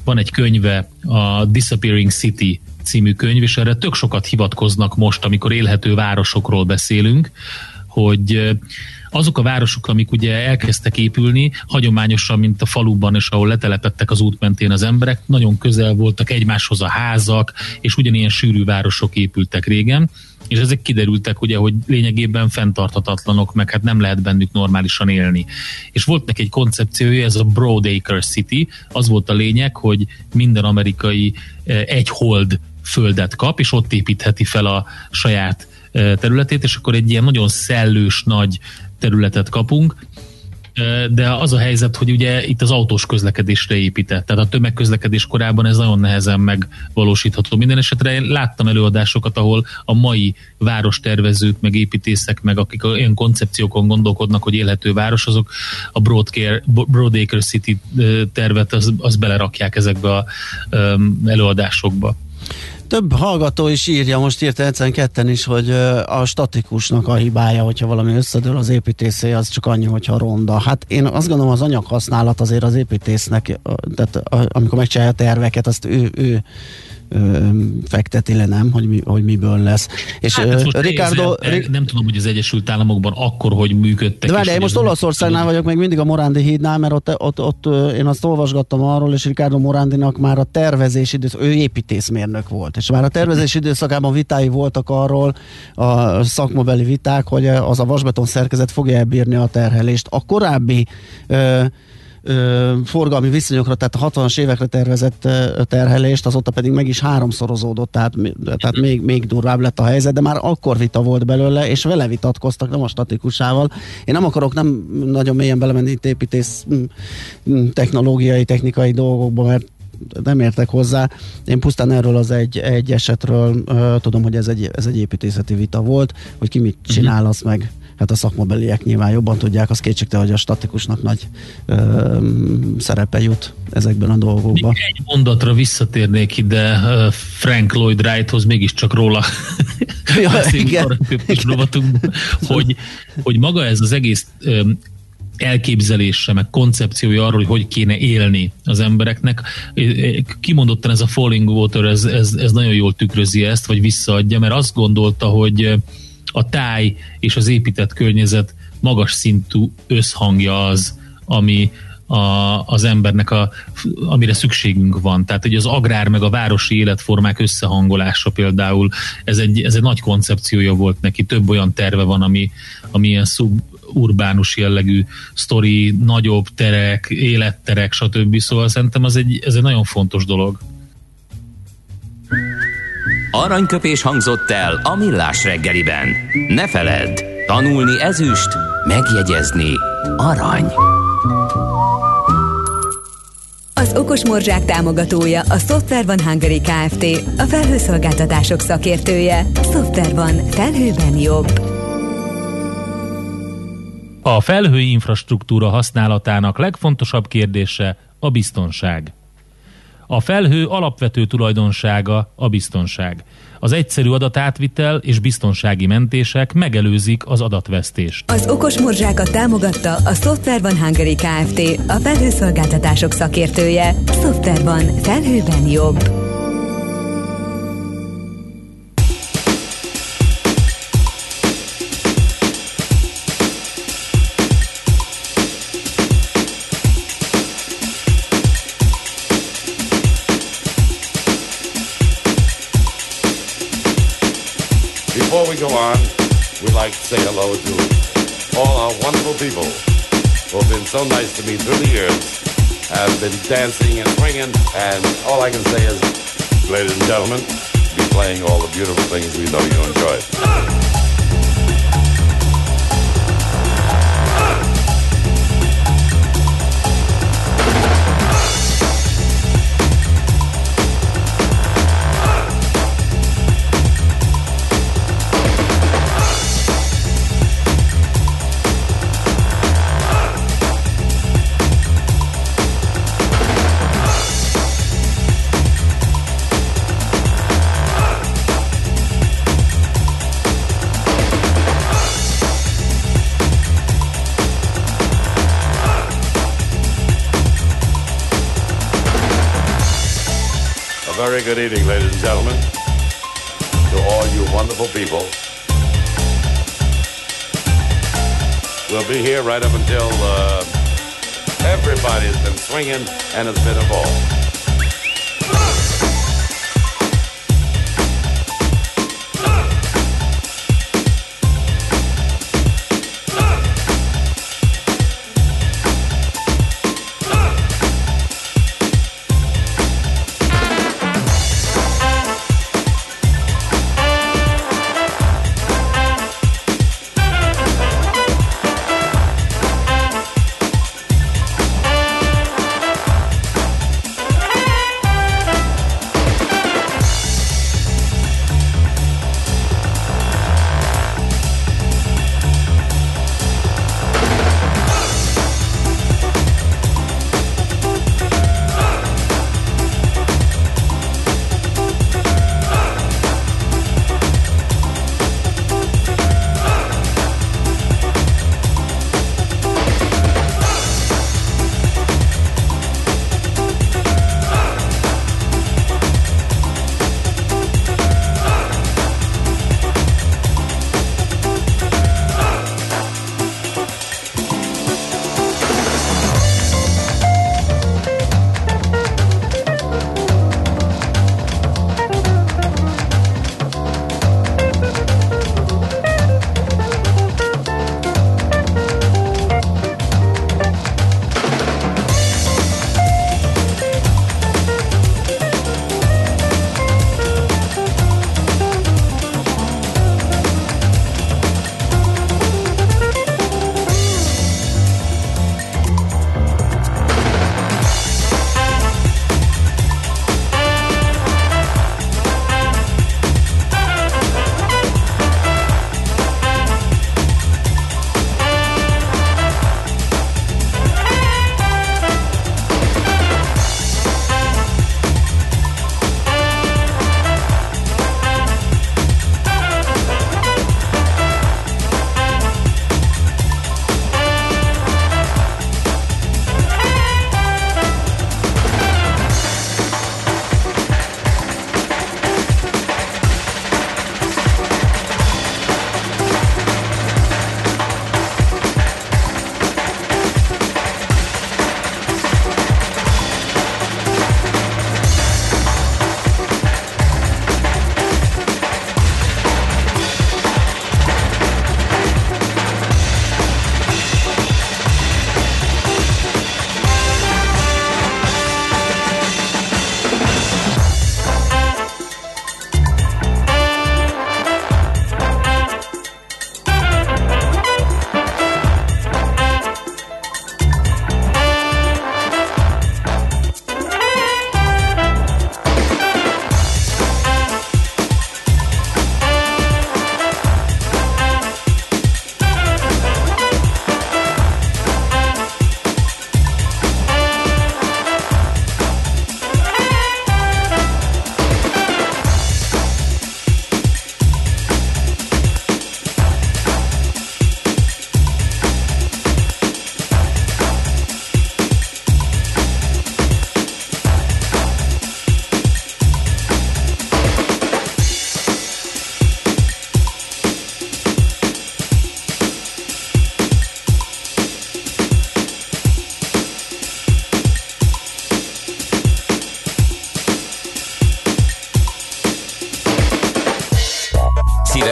[0.04, 5.52] van egy könyve, a Disappearing City című könyv, és erre tök sokat hivatkoznak most, amikor
[5.52, 7.30] élhető városokról beszélünk,
[7.86, 8.56] hogy
[9.10, 14.20] azok a városok, amik ugye elkezdtek épülni, hagyományosan, mint a faluban, és ahol letelepettek az
[14.20, 19.66] út mentén az emberek, nagyon közel voltak egymáshoz a házak, és ugyanilyen sűrű városok épültek
[19.66, 20.10] régen,
[20.48, 25.46] és ezek kiderültek ugye, hogy lényegében fenntarthatatlanok, meg hát nem lehet bennük normálisan élni.
[25.92, 30.64] És volt neki egy koncepciója, ez a Broadacre City, az volt a lényeg, hogy minden
[30.64, 31.34] amerikai
[31.86, 37.24] egy hold földet kap, és ott építheti fel a saját területét, és akkor egy ilyen
[37.24, 38.58] nagyon szellős nagy
[38.98, 39.94] területet kapunk,
[41.10, 45.66] de az a helyzet, hogy ugye itt az autós közlekedésre épített, tehát a tömegközlekedés korában
[45.66, 47.56] ez nagyon nehezen megvalósítható.
[47.56, 53.88] Minden esetre én láttam előadásokat, ahol a mai várostervezők, meg építészek, meg akik olyan koncepciókon
[53.88, 55.50] gondolkodnak, hogy élhető város, azok
[55.92, 57.80] a Broadcare, Broadacre City
[58.32, 60.24] tervet, az, az belerakják ezekbe a
[61.26, 62.16] előadásokba.
[62.90, 65.70] Több hallgató is írja, most írt egyszerűen ketten is, hogy
[66.06, 70.58] a statikusnak a hibája, hogyha valami összedől az építészé, az csak annyi, hogyha ronda.
[70.58, 73.58] Hát én azt gondolom, az anyaghasználat azért az építésznek,
[73.94, 76.44] tehát amikor megcsinálja a terveket, azt ő, ő
[77.88, 79.88] fekteti le, nem, hogy, mi, hogy miből lesz.
[80.20, 81.34] És hát, Ricardo...
[81.40, 84.30] Nézem, nem tudom, hogy az Egyesült Államokban akkor, hogy működtek.
[84.30, 87.66] De várj, én most Olaszországnál vagyok, még mindig a Morándi hídnál, mert ott, ott, ott,
[87.94, 92.90] én azt olvasgattam arról, és Ricardo Morándinak már a tervezés időszak, ő építészmérnök volt, és
[92.90, 95.34] már a tervezés időszakában vitái voltak arról,
[95.74, 100.06] a szakmabeli viták, hogy az a vasbeton szerkezet fogja elbírni a terhelést.
[100.10, 100.86] A korábbi
[101.28, 101.64] uh,
[102.22, 107.92] ö, forgalmi viszonyokra, tehát a 60-as évekre tervezett ö, terhelést, azóta pedig meg is háromszorozódott,
[107.92, 108.14] tehát,
[108.44, 112.08] tehát még, még durvább lett a helyzet, de már akkor vita volt belőle, és vele
[112.08, 113.70] vitatkoztak, nem a statikusával.
[114.04, 116.66] Én nem akarok nem nagyon mélyen belemenni itt építész
[117.72, 119.66] technológiai, technikai dolgokba, mert
[120.22, 121.08] nem értek hozzá.
[121.44, 125.54] Én pusztán erről az egy, egy esetről uh, tudom, hogy ez egy, ez egy építészeti
[125.54, 126.92] vita volt, hogy ki mit mhm.
[126.92, 131.28] csinál, azt meg hát a szakmabeliek nyilván jobban tudják, az kétségtelen, hogy a statikusnak nagy
[131.66, 132.16] ö,
[132.78, 134.70] szerepe jut ezekben a dolgokban.
[134.70, 136.78] Még egy mondatra visszatérnék ide
[137.12, 139.24] Frank Lloyd Wrighthoz, mégiscsak róla
[140.22, 140.98] ja, igen.
[142.46, 142.76] hogy,
[143.22, 144.70] hogy maga ez az egész ö,
[145.36, 149.42] elképzelése, meg koncepciója arról, hogy hogy kéne élni az embereknek.
[150.40, 154.52] Kimondottan ez a Falling Water, ez, ez, ez nagyon jól tükrözi ezt, vagy visszaadja, mert
[154.52, 155.78] azt gondolta, hogy
[156.32, 161.70] a táj és az épített környezet magas szintű összhangja az, ami
[162.10, 163.50] a, az embernek, a,
[164.06, 165.24] amire szükségünk van.
[165.24, 168.88] Tehát, hogy az agrár meg a városi életformák összehangolása például,
[169.24, 171.22] ez egy, ez egy nagy koncepciója volt neki.
[171.22, 172.50] Több olyan terve van, ami,
[172.90, 175.04] ami ilyen suburbánus jellegű
[175.34, 178.38] sztori, nagyobb terek, életterek, stb.
[178.38, 180.58] Szóval szerintem ez egy, ez egy nagyon fontos dolog.
[183.30, 186.08] Aranyköpés hangzott el a millás reggeliben.
[186.48, 188.48] Ne feledd, tanulni ezüst,
[188.86, 189.72] megjegyezni
[190.16, 190.72] arany.
[193.74, 197.04] Az Okos Morzsák támogatója a Software van Hungary Kft.
[197.38, 199.46] A felhőszolgáltatások szakértője.
[199.54, 200.46] Software van.
[200.46, 201.60] Felhőben jobb.
[204.22, 209.12] A felhői infrastruktúra használatának legfontosabb kérdése a biztonság.
[210.12, 213.24] A felhő alapvető tulajdonsága a biztonság.
[213.60, 218.30] Az egyszerű adatátvitel és biztonsági mentések megelőzik az adatvesztést.
[218.30, 221.80] Az okos morzsákat támogatta a Software One Hungary Kft.
[221.88, 223.94] A felhőszolgáltatások szakértője.
[224.06, 225.00] Software One.
[225.00, 226.29] Felhőben jobb.
[246.90, 249.62] Like to say hello to all our wonderful people
[250.50, 252.42] who have been so nice to me through the years,
[252.88, 257.40] have been dancing and swinging, and all I can say is, ladies and gentlemen,
[257.96, 260.89] be playing all the beautiful things we know you enjoy.
[301.44, 305.24] Good evening, ladies and gentlemen, to all you wonderful people.
[308.90, 310.64] We'll be here right up until uh,
[311.60, 314.39] everybody's been swinging and has been involved.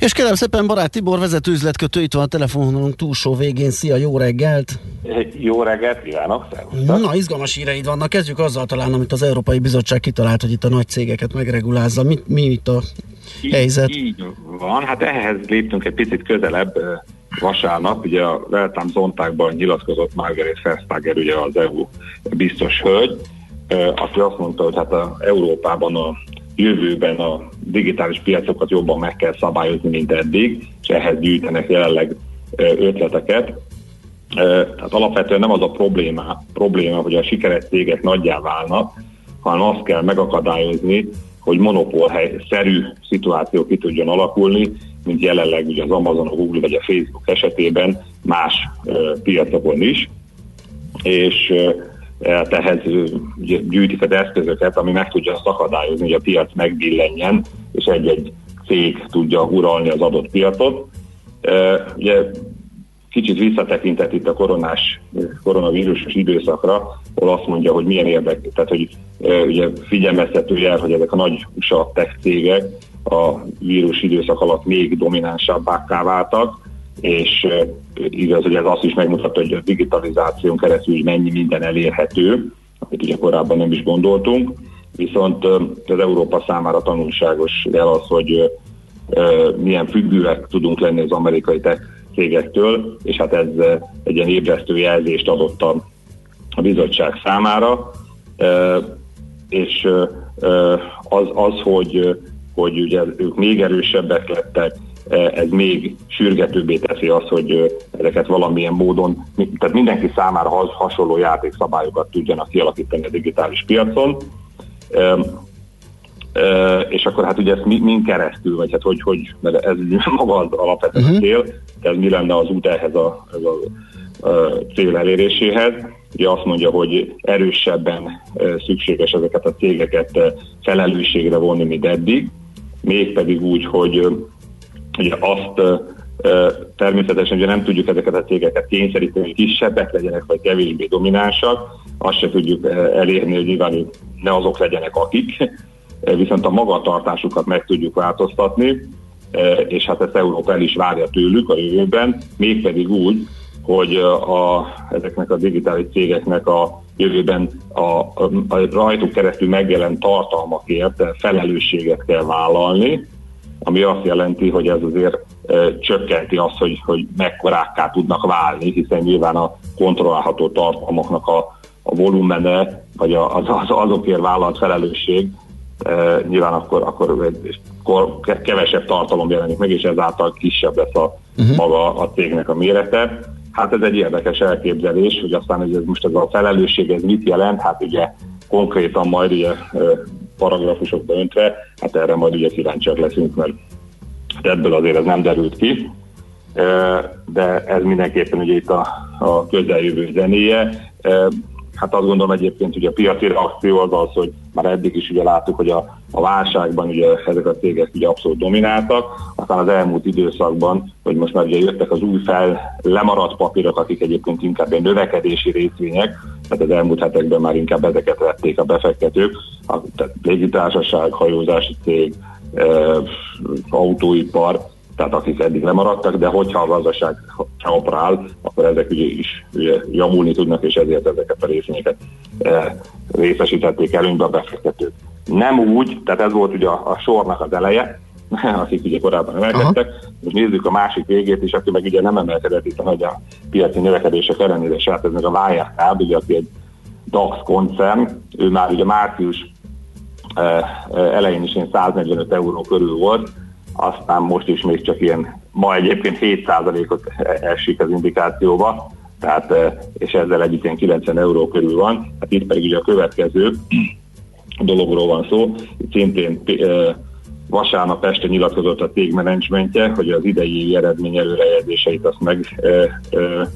[0.00, 3.70] És kérem szépen, barát Tibor, vezető üzletkötő, itt van a telefonunk túlsó végén.
[3.70, 4.78] Szia, jó reggelt!
[5.38, 6.46] Jó reggelt, kívánok!
[6.52, 7.00] Szervusztok.
[7.00, 8.08] Na, izgalmas híreid vannak.
[8.08, 12.02] Kezdjük azzal talán, amit az Európai Bizottság kitalált, hogy itt a nagy cégeket megregulázza.
[12.02, 12.82] Mi, mi itt a
[13.42, 13.96] így, helyzet?
[13.96, 14.24] Így
[14.58, 16.74] van, hát ehhez léptünk egy picit közelebb
[17.40, 21.86] vasárnap, ugye a Weltam Zontákban nyilatkozott Margaret Vestager, ugye az EU
[22.30, 23.20] biztos hölgy,
[23.94, 26.16] aki azt mondta, hogy hát a Európában a
[26.60, 32.16] jövőben a digitális piacokat jobban meg kell szabályozni, mint eddig, és ehhez gyűjtenek jelenleg
[32.56, 33.52] ötleteket.
[34.34, 39.02] Tehát alapvetően nem az a probléma, probléma hogy a sikeres cégek nagyjá válnak,
[39.40, 41.08] hanem azt kell megakadályozni,
[41.40, 44.72] hogy monopól-szerű szituáció ki tudjon alakulni,
[45.04, 48.54] mint jelenleg ugye az Amazon, a Google vagy a Facebook esetében más
[49.22, 50.10] piacokon is.
[51.02, 51.52] És
[52.20, 52.82] tehát
[53.68, 58.32] gyűjtik az eszközöket, ami meg tudja azt akadályozni, hogy a piac megbillenjen, és egy-egy
[58.66, 60.86] cég tudja uralni az adott piacot.
[61.96, 62.30] Ugye
[63.10, 65.00] kicsit visszatekintett itt a koronás,
[65.42, 68.88] koronavírusos időszakra, ahol azt mondja, hogy milyen érdek, tehát hogy
[69.46, 72.64] ugye figyelmeztető jel, hogy ezek a nagy USA tech cégek
[73.04, 76.68] a vírus időszak alatt még dominánsabbá váltak,
[77.00, 77.46] és
[77.94, 83.16] igaz, hogy ez azt is megmutatta, hogy a digitalizáción keresztül mennyi minden elérhető, amit ugye
[83.16, 84.50] korábban nem is gondoltunk,
[84.96, 85.44] viszont
[85.86, 88.50] az Európa számára tanulságos el az, hogy
[89.56, 91.82] milyen függőek tudunk lenni az amerikai tech
[92.14, 93.46] cégektől, és hát ez
[94.04, 95.74] egy ilyen ébresztő jelzést adott a,
[96.50, 97.90] a bizottság számára,
[99.48, 99.88] és
[101.08, 102.18] az, az hogy,
[102.54, 104.76] hogy ugye ők még erősebbek lettek,
[105.10, 109.24] ez még sürgetőbbé teszi azt, hogy ezeket valamilyen módon,
[109.58, 114.16] tehát mindenki számára hasonló játékszabályokat tudjanak kialakítani a digitális piacon.
[116.88, 119.76] És akkor hát ugye ezt min keresztül, vagy hát hogy, hogy mert ez
[120.16, 121.20] maga az alapvetően uh-huh.
[121.20, 121.44] cél,
[121.80, 125.72] ez mi lenne az út ehhez a, ez a, a cél eléréséhez.
[126.14, 128.22] Ugye azt mondja, hogy erősebben
[128.66, 130.18] szükséges ezeket a cégeket
[130.62, 132.30] felelősségre vonni, mint eddig,
[132.80, 134.06] mégpedig úgy, hogy
[135.00, 135.82] Ugye azt
[136.76, 141.58] természetesen ugye nem tudjuk ezeket a cégeket kényszeríteni, hogy kisebbek legyenek, vagy kevésbé dominánsak,
[141.98, 143.88] azt se tudjuk elérni, hogy nyilván
[144.22, 145.50] ne azok legyenek akik,
[146.00, 148.88] viszont a magatartásukat meg tudjuk változtatni,
[149.68, 153.26] és hát ezt Európa el is várja tőlük a jövőben, mégpedig úgy,
[153.62, 161.02] hogy a, ezeknek a digitális cégeknek a jövőben a, a, a rajtuk keresztül megjelent tartalmakért
[161.18, 163.08] felelősséget kell vállalni,
[163.62, 165.18] ami azt jelenti, hogy ez azért
[165.80, 171.38] csökkenti azt, hogy, hogy mekkorákká tudnak válni, hiszen nyilván a kontrollálható tartalmaknak a,
[171.82, 175.28] a volumene, vagy az, az, azokért vállalt felelősség
[176.28, 177.30] nyilván akkor, akkor,
[177.78, 181.56] akkor kevesebb tartalom jelenik meg, és ezáltal kisebb lesz a uh-huh.
[181.56, 183.18] maga a cégnek a mérete.
[183.52, 187.28] Hát ez egy érdekes elképzelés, hogy aztán hogy ez most ez a felelősség ez mit
[187.28, 188.12] jelent, hát ugye
[188.48, 189.50] konkrétan majd ugye
[190.40, 193.52] paragrafusokba öntve, hát erre majd ugye kíváncsiak leszünk, mert
[194.42, 195.90] ebből azért ez nem derült ki,
[197.26, 198.86] de ez mindenképpen ugye itt a,
[199.18, 200.92] a közeljövő zenéje.
[201.80, 205.22] Hát azt gondolom egyébként, hogy a piaci reakció az az, hogy már eddig is ugye
[205.22, 209.04] láttuk, hogy a, a válságban ugye ezek a cégek ugye abszolút domináltak,
[209.34, 214.00] aztán az elmúlt időszakban, hogy most már ugye jöttek az új fel lemaradt papírok, akik
[214.00, 216.18] egyébként inkább egy növekedési részvények,
[216.48, 222.14] tehát az elmúlt hetekben már inkább ezeket vették a befektetők, a, tehát légitársaság, hajózási cég,
[222.54, 222.64] e,
[223.70, 224.60] autóipar,
[225.00, 227.16] tehát akik eddig lemaradtak, de hogyha a gazdaság
[227.64, 231.96] operál, akkor ezek ugye is ugye javulni tudnak, és ezért ezeket a részvényeket
[232.38, 232.80] e,
[233.12, 234.92] részesítették előnybe a befektetők.
[235.24, 238.00] Nem úgy, tehát ez volt ugye a, a sornak az eleje,
[238.62, 239.88] akik ugye korábban emelkedtek,
[240.26, 243.20] és nézzük a másik végét is, aki meg ugye nem emelkedett itt a nagy a
[243.50, 246.48] piaci növekedések ellenére, és hát ez meg a Wirecard, ugye, aki egy
[247.10, 249.52] DAX koncern, ő már ugye március
[250.94, 253.30] elején is ilyen 145 euró körül volt,
[253.80, 257.02] aztán most is még csak ilyen, ma egyébként 7%-ot
[257.40, 259.54] esik az indikációba, tehát,
[259.98, 263.52] és ezzel együtt ilyen 90 euró körül van, hát itt pedig ugye a következő
[264.60, 266.42] dologról van szó, itt szintén
[267.48, 273.48] vasárnap este nyilatkozott a cég menedzsmentje, hogy az idei eredmény előrejelzéseit azt meg e, e,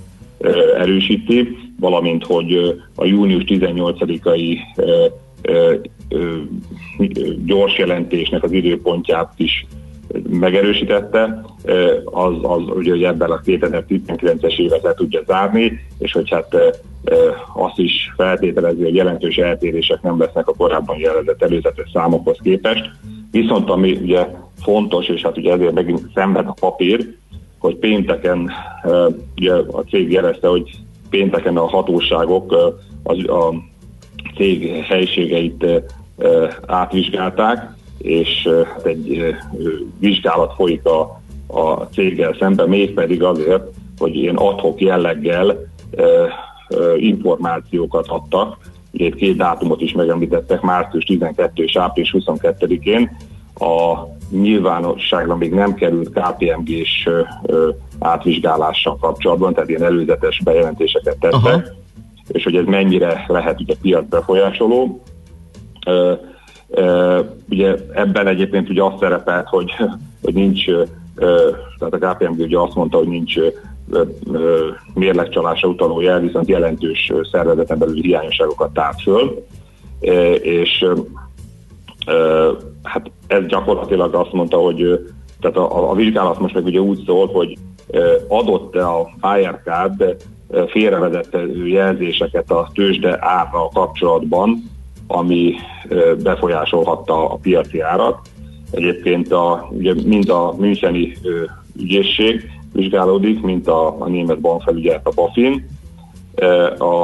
[0.79, 4.59] erősíti, valamint hogy a június 18-ai
[7.45, 9.67] gyors jelentésnek az időpontját is
[10.29, 11.45] megerősítette,
[12.05, 16.57] az, az ugye, hogy ebben a 2019-es évet le tudja zárni, és hogy hát
[17.55, 22.91] azt is feltételezi, hogy jelentős eltérések nem lesznek a korábban jelentett előzetes számokhoz képest.
[23.31, 24.27] Viszont ami ugye
[24.63, 27.15] fontos, és hát ugye ezért megint szenved a papír,
[27.59, 28.51] hogy pénteken,
[29.37, 30.71] ugye a cég jelezte, hogy
[31.11, 33.55] pénteken a hatóságok az, a
[34.37, 35.67] cég helységeit
[36.67, 37.74] átvizsgálták,
[38.05, 39.35] és hát egy
[39.99, 43.63] vizsgálat folyik a, a céggel szemben, mégpedig azért,
[43.99, 45.57] hogy ilyen adhok jelleggel
[46.97, 48.59] információkat adtak.
[48.91, 53.17] Ugye itt két dátumot is megemlítettek, március 12 és április 22-én.
[53.59, 53.95] A
[54.31, 57.09] nyilvánosságra még nem került KPMG-s
[57.99, 61.63] átvizsgálással kapcsolatban, tehát ilyen előzetes bejelentéseket tettek, Aha.
[62.27, 65.03] és hogy ez mennyire lehet ugye piac befolyásoló.
[67.49, 69.73] Ugye ebben egyébként ugye azt szerepelt, hogy,
[70.23, 70.65] hogy nincs,
[71.79, 73.35] tehát a KPMG ugye azt mondta, hogy nincs
[74.95, 79.45] mérlegcsalásra utaló jel, viszont jelentős szervezeten belül hiányosságokat tárt föl,
[80.43, 80.87] és
[82.83, 85.01] hát ez gyakorlatilag azt mondta, hogy
[85.41, 87.59] tehát a, a vizsgálat most meg ugye úgy szól, hogy
[88.29, 90.17] adott-e a Firecard
[90.67, 94.73] félrevezető jelzéseket a tőzsde árra kapcsolatban,
[95.07, 95.55] ami
[96.23, 98.19] befolyásolhatta a piaci árat.
[98.71, 101.17] Egyébként a, ugye mind a Müncheni
[101.81, 105.67] ügyészség vizsgálódik, mint a, a német bankfelügyelet, a BaFin.
[106.79, 106.95] A,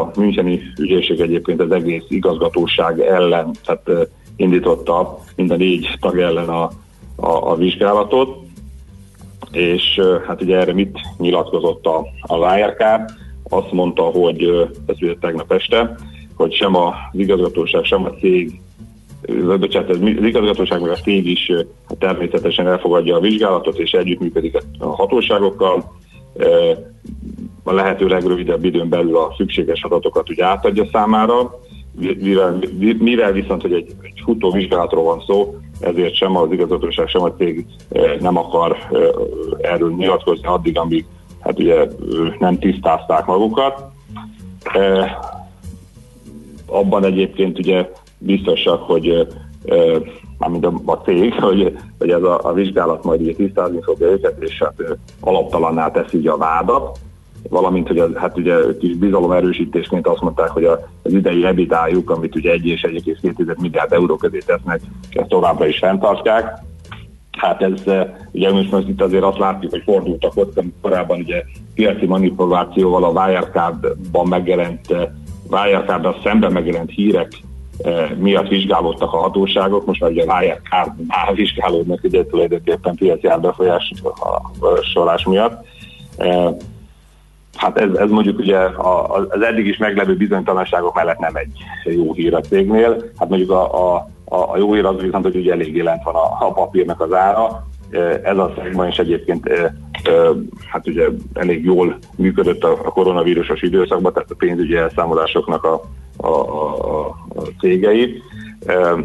[0.00, 6.48] a Müncheni ügyészség egyébként az egész igazgatóság ellen, tehát indította mind a négy tag ellen
[6.48, 6.70] a,
[7.16, 8.36] a, a vizsgálatot,
[9.52, 13.10] és hát ugye erre mit nyilatkozott a, a Wirecard?
[13.48, 15.96] Azt mondta, hogy ez ugye tegnap este,
[16.40, 18.60] hogy sem az igazgatóság, sem a cég,
[19.58, 21.52] bocsánat, az igazgatóság meg a cég is
[21.98, 25.92] természetesen elfogadja a vizsgálatot, és együttműködik a hatóságokkal,
[27.62, 31.60] a lehető legrövidebb időn belül a szükséges adatokat ugye átadja számára,
[32.20, 32.58] mivel,
[32.98, 37.34] mivel viszont, hogy egy, egy futó vizsgálatról van szó, ezért sem az igazgatóság, sem a
[37.34, 37.66] cég
[38.20, 38.76] nem akar
[39.58, 41.04] erről nyilatkozni addig, amíg
[41.40, 41.86] hát ugye
[42.38, 43.84] nem tisztázták magukat
[46.70, 49.26] abban egyébként ugye biztosak, hogy
[50.38, 54.42] mármint a, a cég, hogy, hogy ez a, a vizsgálat majd ugye tisztázni fogja őket,
[54.42, 56.98] és hát alaptalanná teszi a vádat,
[57.48, 58.96] valamint, hogy az, hát ugye kis
[59.30, 64.38] erősítésként azt mondták, hogy az idei ebitájuk, amit ugye 1 és 1,2 milliárd euró közé
[64.38, 66.58] tesznek, ezt továbbra is fenntartják.
[67.30, 67.82] Hát ez,
[68.32, 71.44] ugye most, most itt azért azt látjuk, hogy fordultak ott, korábban ugye
[71.74, 74.94] piaci manipulációval a Wirecard-ban megjelent
[75.50, 77.32] Wirecard-dal szemben megjelent hírek
[77.82, 85.66] eh, miatt vizsgálódtak a hatóságok, most már ugye Wirecard-nál vizsgálódnak ugye tulajdonképpen piaci árbefolyásolás miatt.
[86.16, 86.54] Eh,
[87.56, 88.58] hát ez, ez mondjuk ugye
[89.32, 91.52] az eddig is meglevő bizonytalanságok mellett nem egy
[91.84, 92.96] jó hír a cégnél.
[93.16, 96.46] Hát mondjuk a, a, a jó hír az viszont, hogy ugye elég lent van a,
[96.46, 97.68] a papírnak az ára.
[98.22, 99.50] Ez a szegben is egyébként
[100.70, 105.82] hát ugye elég jól működött a, koronavírusos időszakban, tehát a pénzügyi elszámolásoknak a,
[106.16, 108.22] a, a, a cégei.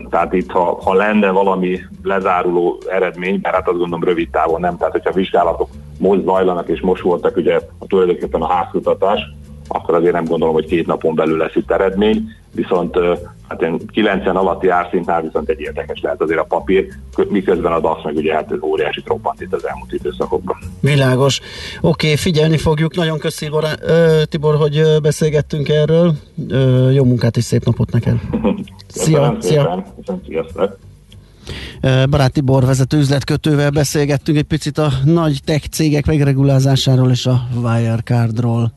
[0.09, 4.77] Tehát itt, ha, ha lenne valami lezáruló eredmény, mert hát azt gondolom rövid távon nem,
[4.77, 5.69] tehát hogyha vizsgálatok
[5.99, 9.19] most zajlanak és most voltak ugye a tulajdonképpen a házkutatás,
[9.67, 12.99] akkor azért nem gondolom, hogy két napon belül lesz itt eredmény, viszont
[13.47, 16.87] hát én 90 alatti árszintnál viszont egy érdekes lehet azért a papír,
[17.29, 20.57] miközben a DAX meg ugye hát ez óriási robbant itt az elmúlt időszakokban.
[20.79, 21.39] Világos.
[21.81, 22.95] Oké, okay, figyelni fogjuk.
[22.95, 23.49] Nagyon köszi
[24.29, 26.13] Tibor, hogy beszélgettünk erről.
[26.93, 28.15] Jó munkát és szép napot neked.
[28.87, 29.85] Szia, szia.
[30.25, 30.77] Sziasztok.
[32.09, 38.71] Barát Tibor vezető üzletkötővel beszélgettünk egy picit a nagy tech cégek megregulázásáról és a Wirecardról.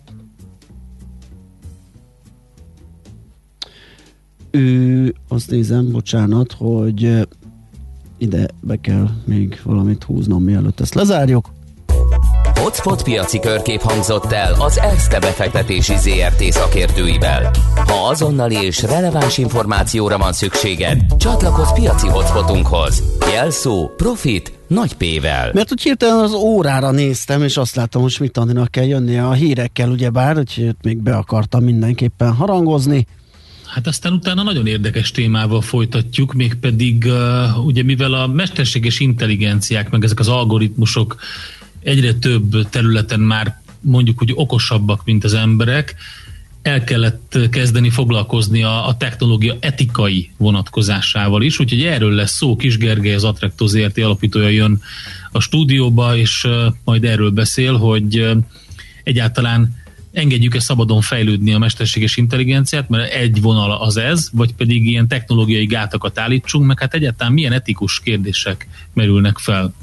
[4.59, 7.27] Ő, azt nézem, bocsánat, hogy
[8.19, 11.51] ide be kell még valamit húznom, mielőtt ezt lezárjuk.
[12.55, 17.51] Hotspot piaci körkép hangzott el az ESZTE befektetési ZRT szakértőivel.
[17.75, 23.03] Ha azonnali és releváns információra van szükséged, csatlakozz piaci hotspotunkhoz.
[23.33, 25.51] Jelszó Profit nagy P-vel.
[25.53, 28.41] Mert úgy hirtelen az órára néztem, és azt láttam, hogy mit
[28.71, 33.07] kell jönnie a hírekkel, ugyebár, hogy még be akartam mindenképpen harangozni
[33.69, 40.05] Hát aztán utána nagyon érdekes témával folytatjuk, mégpedig uh, ugye mivel a mesterséges intelligenciák, meg
[40.05, 41.17] ezek az algoritmusok
[41.83, 45.95] egyre több területen már mondjuk úgy okosabbak, mint az emberek,
[46.63, 52.57] el kellett kezdeni foglalkozni a, a technológia etikai vonatkozásával is, úgyhogy erről lesz szó.
[52.57, 54.81] Kis Gergely, az Attracto ZRT alapítója jön
[55.33, 58.37] a stúdióba, és uh, majd erről beszél, hogy uh,
[59.03, 59.77] egyáltalán
[60.13, 65.67] engedjük-e szabadon fejlődni a mesterséges intelligenciát, mert egy vonal az ez, vagy pedig ilyen technológiai
[65.67, 69.75] gátakat állítsunk, meg hát egyáltalán milyen etikus kérdések merülnek fel